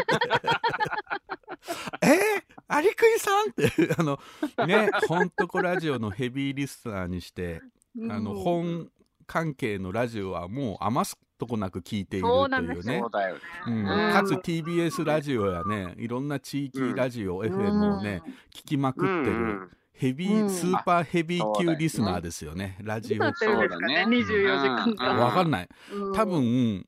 [2.01, 4.19] えー、アリクイさんって、あの、
[4.67, 7.61] ね、ほんとこラジオのヘビーリスナーにして、
[8.09, 8.91] あの、本
[9.25, 13.09] 関係のラジオはもう余すとこなく聞いているとそうなんですいうねそう。
[13.11, 13.41] だよね。
[13.65, 14.13] うん、うん。
[14.13, 18.21] かつ TBS ラジオやね、いろんな地域ラジオ、FM をね、
[18.53, 20.49] 聞きまくってる、うんヘビー、うん。
[20.49, 23.33] スーパーヘビー級リスナーですよね、ラジオ。
[23.33, 24.05] そうだね。
[24.07, 25.25] 24時間うん間。
[25.25, 25.69] わかんない。
[25.91, 26.13] うん。
[26.13, 26.85] 多分、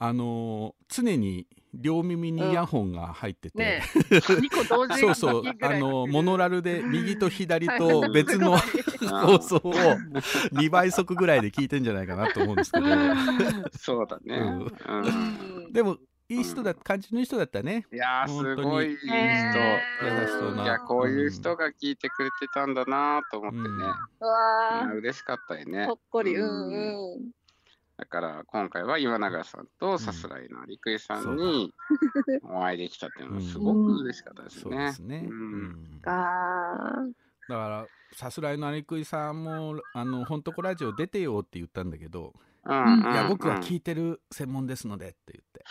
[0.00, 1.46] あのー常に
[1.78, 9.60] 両耳にイヤホンが入ってて、ね2 個同時そうそう、あのモノラルで右と左と別の放送を
[10.52, 12.86] 2倍速ぐらいで聞いてんじゃないかなと思うんですけど、
[13.78, 14.66] そうだね。
[15.72, 15.98] でも、
[16.30, 17.86] いい人だ、感じのいい人だったね。
[17.90, 19.06] いやー、すごいいい人。
[19.06, 20.62] ね優しそうな。
[20.62, 23.66] うんいや、こういう人が聞いてくれてたんだなと思ってね。
[24.20, 25.84] うわ嬉しかったよね。
[25.84, 25.92] ーほ。
[25.94, 27.30] っこり、うんうん。
[27.98, 31.74] だから今回は岩永さんとさすらいのりくいさんに
[32.44, 34.86] お会いできたっていうのはすごく嬉しかったですそうね。
[34.86, 35.26] ですね。
[35.28, 37.04] ううんんあ
[37.48, 42.34] だから、さすらいのアリクイさんも、あの、ほんとこラジオ出てよって言ったんだけど、
[42.64, 45.64] うんいや、僕はうん聞いてる専門ですのでって言って。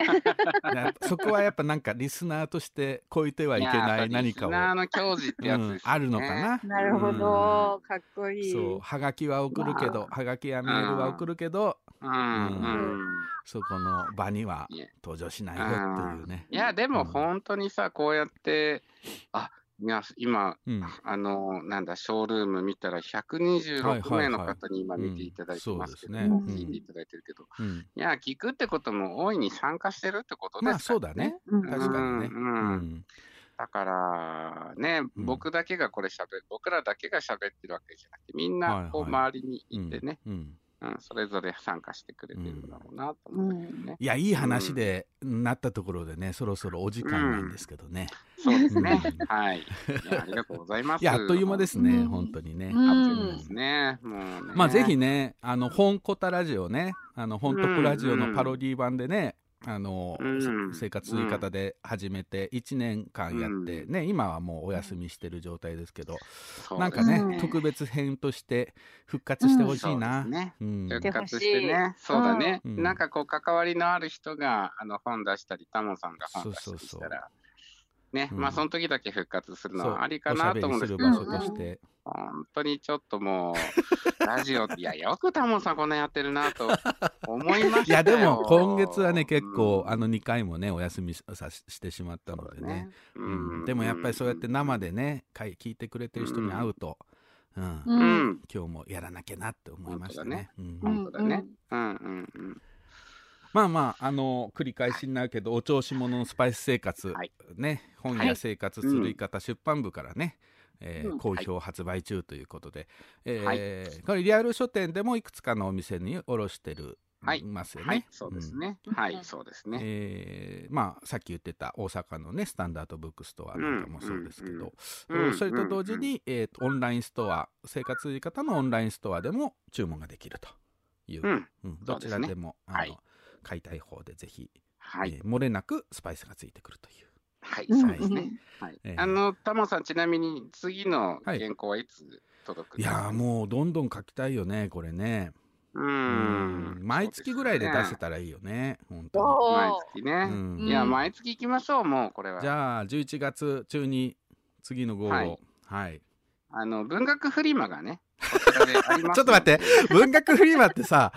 [1.02, 5.74] そこはやっぱなんかリスナーとして超えてはいけない何かを、リスナーの教示ってやつですよね。
[5.74, 6.56] うんあるのかな？
[6.58, 8.52] ーなるほど、かっこいい。
[8.52, 12.10] そう、はがきは送るけど、はがきやメールは送るけど、うん。
[12.10, 12.98] うん。
[13.44, 14.68] そこの場には
[15.02, 16.46] 登場しないよっていうね。
[16.50, 17.06] いや、でもうん。
[17.06, 18.82] 本当にさ、こうやって、
[19.32, 19.50] あ
[20.16, 20.82] 今、うん。
[21.02, 24.28] あの、なんだ、ショールーム見たらはい126はいはい。
[24.28, 27.86] 名の方に今見ていただいてますけど、聞いていただいてるけど、うん。
[27.94, 31.36] いや、聞くってことも大いに参加してるってことですからまあそうだね。
[31.46, 31.62] うん。
[31.62, 32.26] 確かにね。
[32.32, 33.04] うんうん
[33.60, 35.26] だから、ね、うん。
[35.26, 40.18] 僕だけがこれ喋る、僕らだけが喋ってるわけじゃなくて、みんないこう周りにいてね、
[40.82, 43.96] うんうんそれぞれ参加してくれてるんだろうなと思うんだけどね。
[43.98, 48.06] いや、いい話でなったところでね、そろそろお時間なんですけどね。
[48.38, 49.24] そうですねう。
[49.26, 49.66] はい。
[50.10, 51.02] ありがとうございます。
[51.02, 52.70] いや、あっという間ですね、うん本当にね。
[52.74, 53.98] うんあっという間ですね。
[54.02, 54.52] もうね。
[54.54, 60.74] まあぜひね、あの、本コタラジオね、あの、本当コラジオのパロディ版でね、あの、うん。
[60.74, 66.16] 生活言い方で始めて1年間やって、ね、今はもうお休みしてる状態ですけど、
[66.66, 68.74] そうなんかね、うん特別編として
[69.06, 70.24] 復活してほしいな。
[70.24, 70.54] ね。
[70.60, 70.88] うん。
[70.88, 72.82] 復活してね、そうだね、うん。
[72.82, 77.10] なんかこう関わりのある人があの本出したり、タモさんが本出したりしたそうそう。
[77.10, 77.28] ら、
[78.12, 78.38] ね、うん。
[78.38, 79.92] まあその時だけ復活するのそう。
[79.94, 81.80] はありかなと思うんですけど、る場所として。
[82.14, 83.54] 本当にちょっともう、
[84.26, 86.68] ラジオ、いや、よくタモさんこんなやってるなと
[87.26, 87.84] 思いまいしたよ。
[87.98, 92.90] や、でも今月はね、結構、うんあの2回もね、お休みさしてしまったのでね。
[93.14, 93.62] ううん。
[93.62, 93.64] ん。
[93.64, 96.98] でもやっぱりそうやって生でね、かい聞いてくれてる人に会うと、
[97.56, 97.64] うん。
[97.64, 98.28] ううん。
[98.32, 100.50] ん、今日もやらなきゃなって思いましたね。
[100.58, 100.78] うん。
[100.80, 101.44] 本当だね。
[101.70, 102.28] うんうん。
[102.34, 102.62] うん。
[103.52, 107.32] まあまあ、あの繰り返しになるけど、お調子者のスパイス生活、はい。
[107.56, 110.38] ね、本屋生活するい方出版部からね、
[110.80, 112.88] えーうん好評発売中ということで、
[113.24, 114.02] えーはい。
[114.02, 117.42] これリアル書店でもいくつかのお店に卸してる、はい。
[117.42, 117.88] ますよね。
[117.88, 118.78] はい、そうですね。
[118.86, 118.94] うん。
[118.94, 119.78] はい、そうですね。
[119.82, 124.72] えーまあ、さっき言ってた大阪のねスタンダードブックストアなんかもそうですけど、
[125.10, 130.48] うんうんそれと同時に、えーとオンラインストア生活売り方のオンラインストアでも注文ができると
[131.08, 131.78] いう、うん、うん。
[131.84, 132.96] どちらでもあの、はい。
[133.42, 137.09] 買いたい方でぜひ、はい、えー漏れなくスパイスがついてくるという。
[137.42, 138.32] はい、うんそうですね。
[138.60, 138.78] はい。
[138.84, 142.84] えーあの、タモさん、ちなみに次のはい原稿はいつ届くい。
[142.84, 145.32] やーもうどんどん書きたいよねこれね。
[145.72, 146.80] ううん。
[146.80, 146.80] ん。
[146.82, 147.96] 毎月ぐらいで出せた。
[147.98, 150.12] たらいいよね本当お毎ー月ね。
[150.30, 150.58] うん。
[150.66, 152.36] いや、うん毎月行きましょう、もう、これは。
[152.38, 152.42] に。
[152.42, 154.16] じゃあ11月中に
[154.62, 155.10] 次の号を。
[155.10, 155.14] は
[155.66, 155.96] はい。
[155.96, 156.00] い、
[156.50, 158.00] あの、文学フリマがね、
[158.32, 159.60] こちらであります ちょっと待って。
[159.90, 161.12] 文学フリマってさ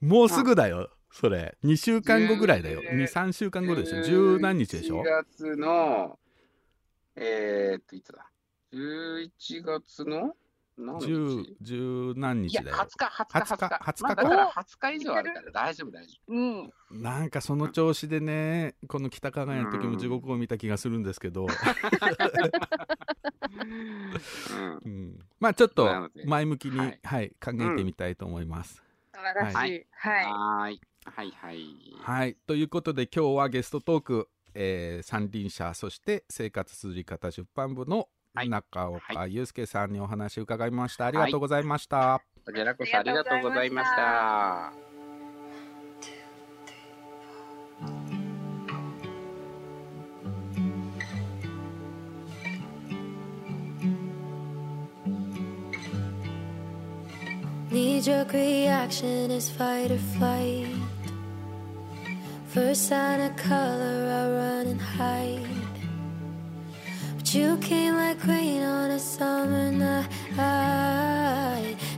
[0.00, 6.18] もうすぐだよそれ2週間後ぐらいだよ10 23週間後でしょ十何日でしょ？1月の、
[7.14, 8.30] えーっと、いつだ
[8.74, 9.30] ？11
[9.64, 10.34] 月の
[10.76, 12.76] 何日？10、十何日だよ。
[12.76, 13.76] 20日、20日、20日20日。
[13.76, 16.70] 20日まあ、だから20日以上あるから大丈夫、大丈うん。
[16.90, 21.54] なんかその調子でね、この北加賀屋の時うんも地獄を見た気がするんですけど、夫。
[24.54, 28.82] うんうんまあちょっと前向きに、ははいい考えてみたいと思います。
[29.14, 29.56] 素晴らしい。
[29.56, 29.86] はい。
[29.92, 30.80] はーい。
[31.14, 31.58] はいはい。
[32.00, 41.06] はい、ということで今日はゲストトーク、えー三輪車そして生活綴り方出版部のはい中岡は祐介さんにお話を伺いました。
[41.06, 42.22] ありがとうございました。
[42.44, 44.72] こちらこそありがとうございました。
[57.70, 60.85] Knee jerk reaction is fight or flight.
[62.56, 65.46] First sign of color, I run and hide.
[67.18, 70.06] But you came like rain on a summer night.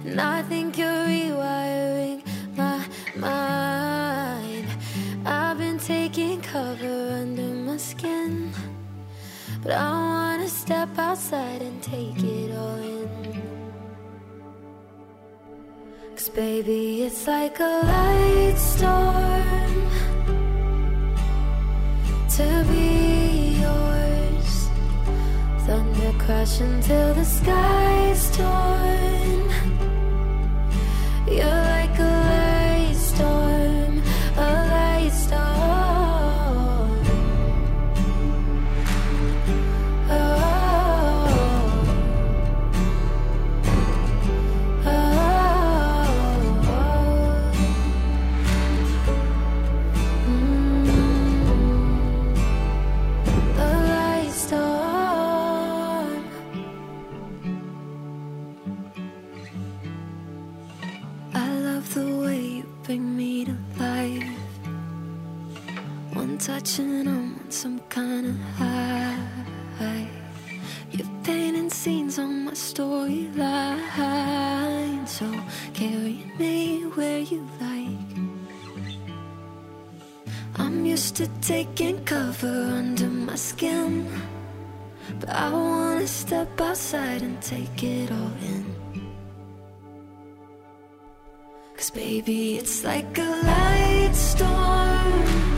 [0.04, 2.26] And I think you're rewiring
[2.56, 4.66] my mind.
[5.24, 8.52] I've been taking cover under my skin.
[9.62, 13.08] But I wanna step outside and take it all in.
[16.16, 19.47] Cause baby, it's like a light storm
[22.38, 24.68] to be yours.
[25.66, 29.40] Thunder crashing till the sky's torn.
[31.26, 31.77] You're
[66.68, 70.06] Touch I'm on some kind of high.
[70.90, 73.08] You're painting scenes on my storyline.
[75.08, 75.24] So
[75.72, 78.18] carry me where you like.
[80.56, 84.06] I'm used to taking cover under my skin.
[85.20, 88.66] But I wanna step outside and take it all in.
[91.76, 95.57] Cause baby, it's like a light storm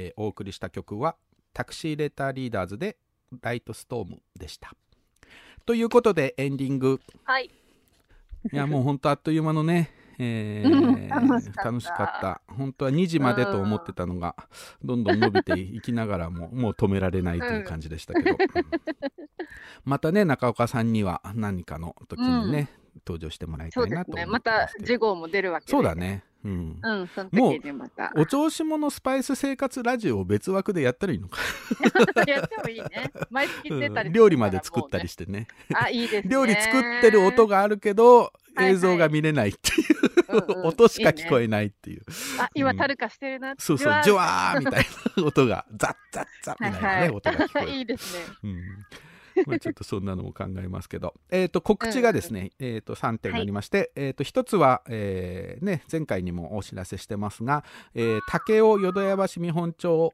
[0.00, 1.16] えーお送りした曲は
[1.52, 2.96] タクシーレターリーダーズで
[3.42, 4.72] ライトストームでした。
[5.66, 7.00] ということでエンディング。
[7.24, 7.50] はい。
[8.52, 11.62] いやもう本当あっという間のね、えうんー 楽しかった。
[11.64, 12.40] 楽しかった。
[12.54, 14.34] 本当は2時までと思ってたのが
[14.82, 18.36] どんどん伸びていきながらももう止められないという感じでしたけど、
[19.84, 22.70] またね中岡さんには何かの時にね、
[23.06, 23.80] 登場してもらいた。
[23.86, 25.70] いなと思またってますけど次号も出るわけで。
[25.70, 25.94] そうだ。
[25.94, 28.12] ねうん、うん、そのもう時にまた。
[28.16, 31.38] お調子者スパイス生活ラジオを別枠でやったらいいのか、
[32.26, 33.12] やってもいいね。
[33.30, 36.32] 毎月出たり、うん料理まで作ったりしててねあ、いいですね。
[36.32, 39.84] 料理作ってる音があるけど映像が見れないってい
[40.54, 42.02] う、 音しか聞こえないっていう
[42.38, 43.54] あ、今、うんタルカしてるな。
[43.58, 44.86] そうそう、ジュワーみたい
[45.16, 47.70] な音が、ザッザッザッみたいなね、音が聞こえる。
[47.76, 48.24] いいですね。
[48.44, 48.60] うん
[49.46, 57.64] まあちょっとそんなのも考えますけど、えっ、と、告知がですね、えっ、と、3点ありまして、えっ、と、一つは、えーね、前回にもお知らせしてますが、
[57.94, 60.12] えー竹雄淀屋橋見本町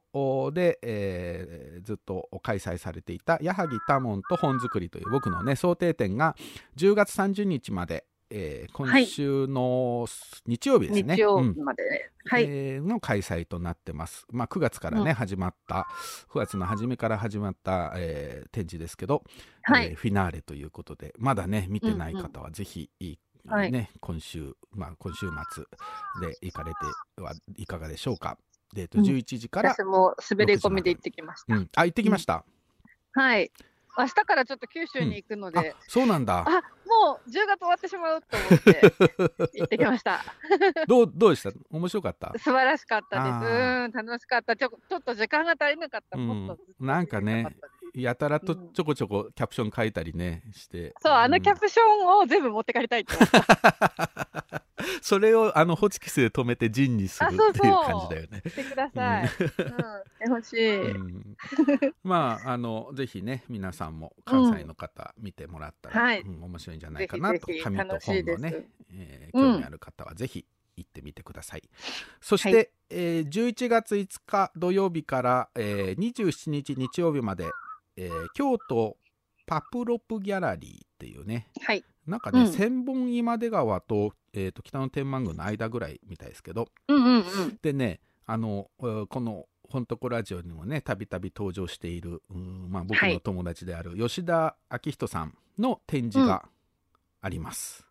[0.52, 6.36] で、えーずっと開催されていた、矢作多門と本作りという僕のね、想定展が
[6.76, 10.06] 10月30日まで、えー今週の
[10.46, 11.14] 日曜日ですね。
[11.14, 12.10] 日曜うんまでね。
[12.24, 12.44] はい。
[12.44, 14.26] えーの開催となってます。
[14.30, 15.86] まあ、9月からね、うん始まった、
[16.30, 19.22] 9月の初めから始まった、えー展示ですけど、
[19.62, 25.64] はいえーフィナーレということで、まだね、見てない方はぜひ、いいはいね、今週、まあ、今週末
[26.28, 28.38] で行かれてはいかがでしょうか。
[28.74, 31.56] で、えっと、うん11時から、私も滑り込みで行ってきました。
[31.56, 32.44] うん、あ、行ってきました。
[33.12, 33.52] はい。
[33.98, 36.44] 明日からちょっと九州に行くので、そうなんだ。
[36.46, 36.50] あ
[36.86, 40.20] もう10月終わってしまうと思って行ってきました。
[40.86, 41.50] どう、どうでした？
[41.70, 42.32] 面白かった？
[42.38, 43.52] 素晴らしかったです。
[43.52, 44.54] うん、楽しかった。
[44.56, 46.18] ちょちょっと時間が足りなかった。
[46.18, 47.46] うんなんかね、
[47.94, 50.94] やたらとちょこちょこキャプション書いたりね、して。
[51.00, 53.14] そう、あのキャプションを全部持って帰りたいって。
[55.02, 58.42] それをあのホチキスで止めてジンにするあっていう感じだよね。
[58.46, 59.22] してください。
[59.22, 59.32] うん、し
[60.18, 60.90] てほしい。
[60.90, 61.36] うん
[62.02, 70.44] まああのぜひね皆さんも関西の方見てもらったら、はいうん面白いんじゃないかなと紙と本のね、えーうん興味ある方はぜひ
[70.76, 71.62] 行ってみてください。
[72.20, 77.46] そして、えー11月5日土曜日から、えー27日日曜日まで、
[77.96, 78.96] えー京都
[79.46, 81.84] パプロプギャラリーっていうねはい。
[82.06, 87.58] なんかね、うん千本今出川と,、えーと北の天満宮の間ぐらいみたいですけど、うんうんうん。
[87.62, 96.48] でねあのえーこの「ほんとこラジオ」にもねたびたび登場している、うんまあ、僕の友達である吉田明人さんの展示が
[97.20, 97.84] あります。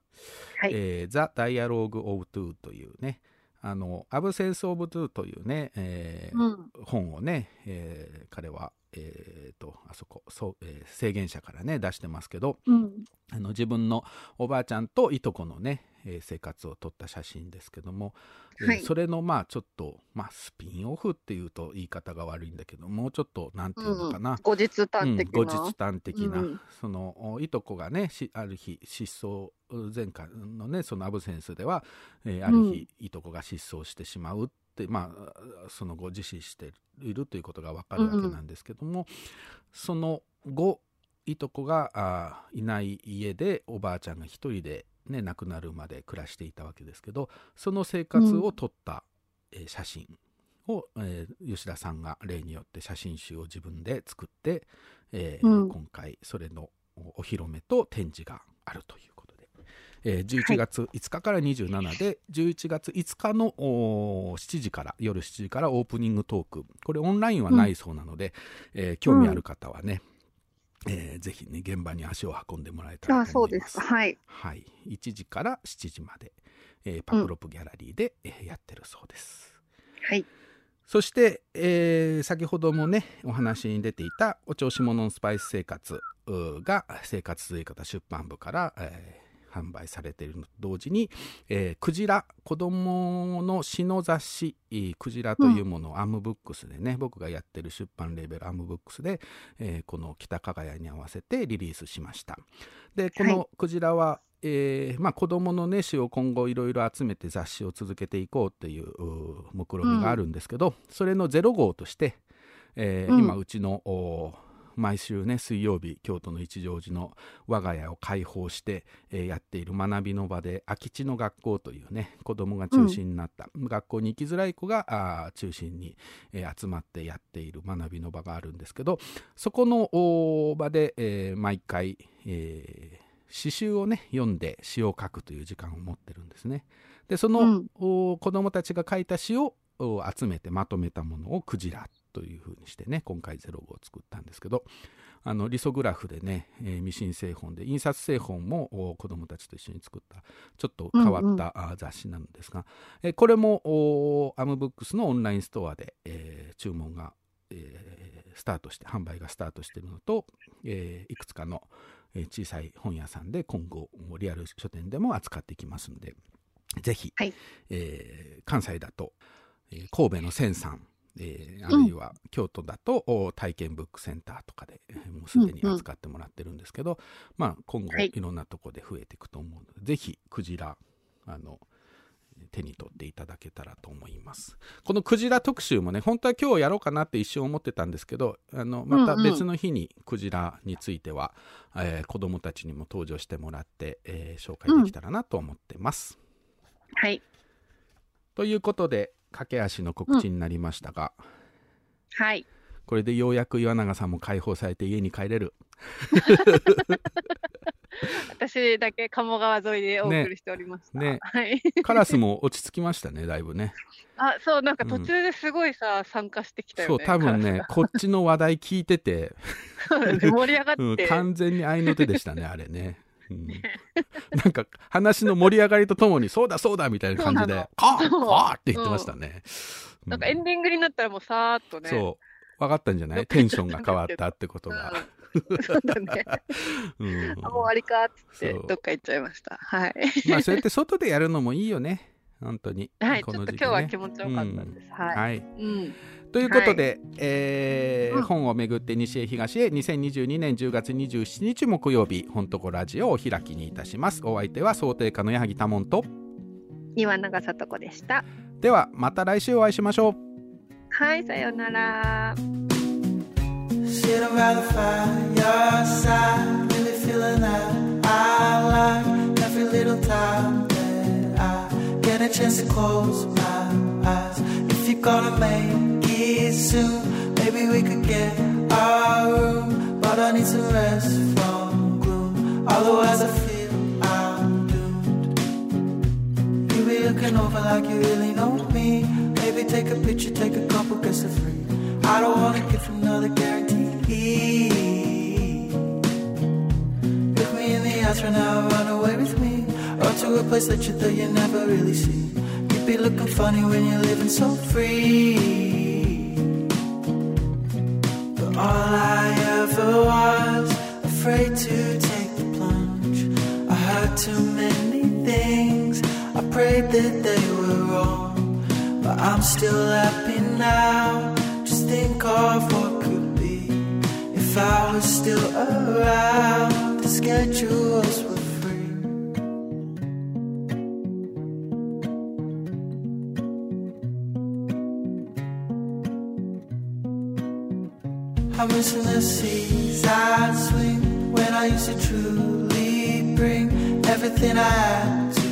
[0.59, 0.71] はい。
[0.73, 3.19] えー、ザ・ダイアローグ・オブ・トゥというね
[3.61, 13.05] あのアブセンス・オブ・トゥというね、えーうん本をね、えー彼は、えーとあそこそう、えー制限者からね出してますけど、うん。
[13.31, 14.03] あの自分の
[14.37, 18.13] おばあちゃんといとこのね、えー生活を撮った写真ですけども、
[18.61, 18.81] えーはい。
[18.83, 25.39] それのまあちょっと、まあ、スピンオフっていうと言い方が悪いんだけどもうちょっとなんていうのかな、後日談的な。
[25.41, 26.59] うん後日談的な、うん。
[26.79, 29.49] そのおいとこがねしある日失踪
[29.93, 31.83] 前回のねそのアブセンスでは、
[32.25, 34.53] えーある日、いとこが失踪してしまうって
[34.87, 39.05] まあその後自死しているということがわかるわけなんですけども、
[39.73, 40.81] その後
[41.25, 49.03] いとこがいない家でおばあちゃんが一人で、ね、亡くなるまで暮らしていたわけですけどその生活を撮った、
[49.51, 50.07] えー写真
[50.67, 54.67] を、えー吉田さんが例によって写真集を自分で作って、
[55.11, 55.69] えーうん。
[55.69, 59.14] 今回それのおお披露目と展示があるという
[60.07, 68.33] えー11月5日から27で、11月5日のおー7時から夜7時からオープニングトークこれオンラインはないそうなので、
[68.73, 70.01] えー興味ある方はね、
[70.87, 73.79] えーぜひね現場に足を運んでもらえたらあ、とそうで思いますす。
[73.81, 74.17] はい。
[74.25, 76.31] はい、1時から7時まで、
[76.85, 79.53] えーパプロプギャラリーで、えーやってるそうです。
[80.03, 80.25] はい。
[80.85, 85.99] そして、えー先ほどもねお話に出ていた「お調子者のスパイス生活」
[86.63, 89.24] が生活続け方出版部から、えー
[89.55, 91.09] 販売されているのと同時に
[91.47, 99.21] 「えークジラ子供の詩の雑誌えークジラ」というものをアムブックスでね、僕がやってる出版レーベルアムブックスで、
[99.59, 102.37] えーこの北加賀屋に合わせてリリースしました。
[102.95, 108.93] でこのクジラは、えーまあ、子供のね詩を今後いろいろ集めて雑誌を続けていこうっていう
[109.53, 112.17] 目論みがあるんですけど、それのゼロ号として、
[112.75, 113.19] えーうん。
[113.19, 113.81] 今うちの
[114.75, 117.11] 毎週ね水曜日京都の一乗寺の
[117.47, 124.85] 我が家を開放して、えーやっている学びの場で空き地の学校というね子供が中心になった、学校に行きづらい子が
[125.25, 125.97] あー中心に、
[126.33, 128.99] えー集まってやっている学びの場があるんですけど
[129.35, 136.63] そこの場で、えー毎回、えー詩集をね読んで詩を書くという時間を持ってるんですね。
[137.07, 137.67] でその、うん。
[137.75, 144.63] お子供たちが書いた詩をお集めてまとめたものをクジラというふうにしてね今回ゼロ号を作ったんですけど
[145.25, 150.23] あのリソグラフでね、えーミシン製本で印刷製本もお子供たちと一緒に作った
[150.57, 152.65] ちょっと変わった、あ雑誌なんですが、
[153.03, 157.11] えーこれもおアムブックスのオンラインストアで、えー注文が、
[157.49, 160.25] えースタートして販売がスタートしているのと、
[160.63, 161.63] えーいくつかの、
[162.13, 163.89] えー小さい本屋さんで今後
[164.19, 166.15] リアル書店でも扱っていきますので
[166.81, 167.33] ぜひ、はい。
[167.71, 169.11] えー関西だと、
[169.71, 170.85] えー神戸の千さん、
[171.19, 176.99] えーあるいは京都だと、お体験ブックセンターとかで、えーもうすでに扱ってもらってるんですけど、
[177.37, 178.11] まあ、今後はい。
[178.13, 180.77] いろんなとこで増えていくと思うので、ぜひクジラ
[181.25, 181.59] あの、
[182.37, 184.57] え手に取っていただけたらと思います。
[184.83, 191.33] このクジラ特集もね本当は今日やろうかなって一瞬思ってたんですけどあのまた別の日にクジラについては、
[191.77, 196.17] えー子供たちにも登場してもらって、えー紹介できたらなと思ってます、
[196.95, 197.21] はい。
[198.35, 201.11] ということで駆け足の告知になりましたが、
[202.15, 202.45] はい。
[202.85, 205.55] これでようやく岩永さんも解放されて家に帰れる
[208.29, 210.99] 私だけ鴨川沿いでお送ねりしておりました。
[210.99, 211.61] ねはい。
[211.83, 213.73] カラスも落ち着きましたねだいぶね
[214.17, 217.05] あ、そう、なんか途中ですごいさ、参加してきたそうよね。
[217.05, 219.33] 多分ねこっちの話題聞いてて、
[219.89, 220.83] カラスが盛り上がって。
[220.83, 222.97] うん、完全に合いの手でしたねあれね、
[223.29, 223.47] うん、
[224.43, 229.41] なんか話の盛り上がりとともにそうだそうだみたいな感じでカーカーって言ってましたね、
[230.07, 231.89] うなんかエンディングになったらもうさーっとね。
[231.89, 232.25] そう。
[232.57, 233.25] 分かったんじゃない？
[233.27, 234.93] テンションが変わったってことが、
[235.33, 235.63] うん。
[235.63, 236.25] そうだね。
[236.99, 237.31] うん。
[237.41, 239.57] あ、もう終わりかっつってどっか行っちゃいました。
[239.59, 239.93] はい。
[240.29, 242.11] まあそうやって外でやるのもいいよね。
[242.41, 242.91] 本当に。
[242.99, 244.91] はい、ちこょっと今日は気持ちよかったです。
[244.91, 245.15] はい。
[245.15, 245.37] はい。
[245.37, 245.95] うん。
[246.35, 254.19] ということで、はえ、本をめぐって西へ東へ2022年10月27日木曜日本とこラジオをお開きにいたします。
[254.25, 256.03] お相手は想定家の矢作多門と。
[256.93, 258.25] 庭長里子でした。
[258.59, 260.15] ではまた来週お会いしましょう。
[260.89, 262.35] はいさようなら。
[276.55, 278.39] Soon, maybe we could get
[278.71, 279.99] our room.
[280.01, 282.65] But I need some rest from gloom.
[282.67, 285.39] Otherwise, I feel I'm doomed.
[286.73, 289.03] You be looking over like you really know me.
[289.41, 291.61] Maybe take a picture, take a couple, guess for free.
[292.03, 294.69] I don't wanna give another guarantee.
[297.37, 299.65] Look me in the eyes right now, run away with me.
[300.03, 302.31] Or to a place that you thought you never really see.
[302.71, 305.84] You'd be looking funny when you're living so free.
[308.65, 309.25] All I
[309.61, 310.71] ever was,
[311.03, 313.19] afraid to take the plunge.
[313.69, 316.01] I heard too many things,
[316.33, 318.65] I prayed that they were wrong.
[319.03, 323.69] But I'm still happy now, just think of what could be.
[324.33, 328.34] If I was still around, the schedules were
[338.65, 345.33] I'm missing the seas I swing when I used to truly bring everything I had
[345.33, 345.49] to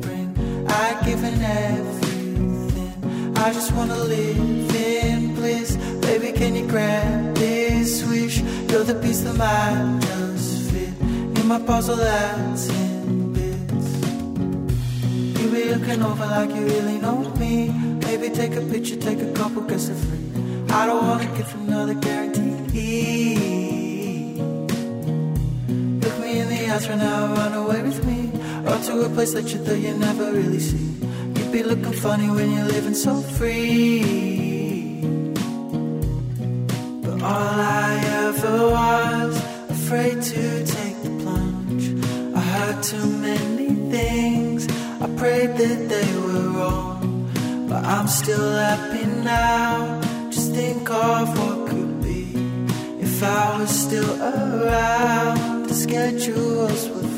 [0.00, 0.34] bring.
[0.66, 3.34] I'd given everything.
[3.36, 5.76] I just wanna live in bliss.
[6.00, 8.40] Baby, can you grant this wish?
[8.70, 10.88] You're the piece that might just fit
[11.38, 13.90] in my puzzle that's in bits.
[15.38, 17.68] You be looking over like you really know me.
[18.06, 20.24] Maybe take a picture, take a couple, guess for free.
[20.70, 22.23] I don't wanna give another guarantee.
[22.74, 22.82] Look
[26.18, 28.32] me in the eyes right now, run away with me.
[28.66, 30.90] Or to a place that you thought you'd never really see.
[31.36, 34.02] You'd be looking funny when you're living so free.
[37.02, 39.36] But all I ever was,
[39.70, 41.94] afraid to take the plunge.
[42.34, 44.66] I heard too many things,
[45.00, 47.30] I prayed that they were wrong.
[47.68, 51.63] But I'm still happy now, just think of what
[53.24, 57.13] I was still around, the schedules free.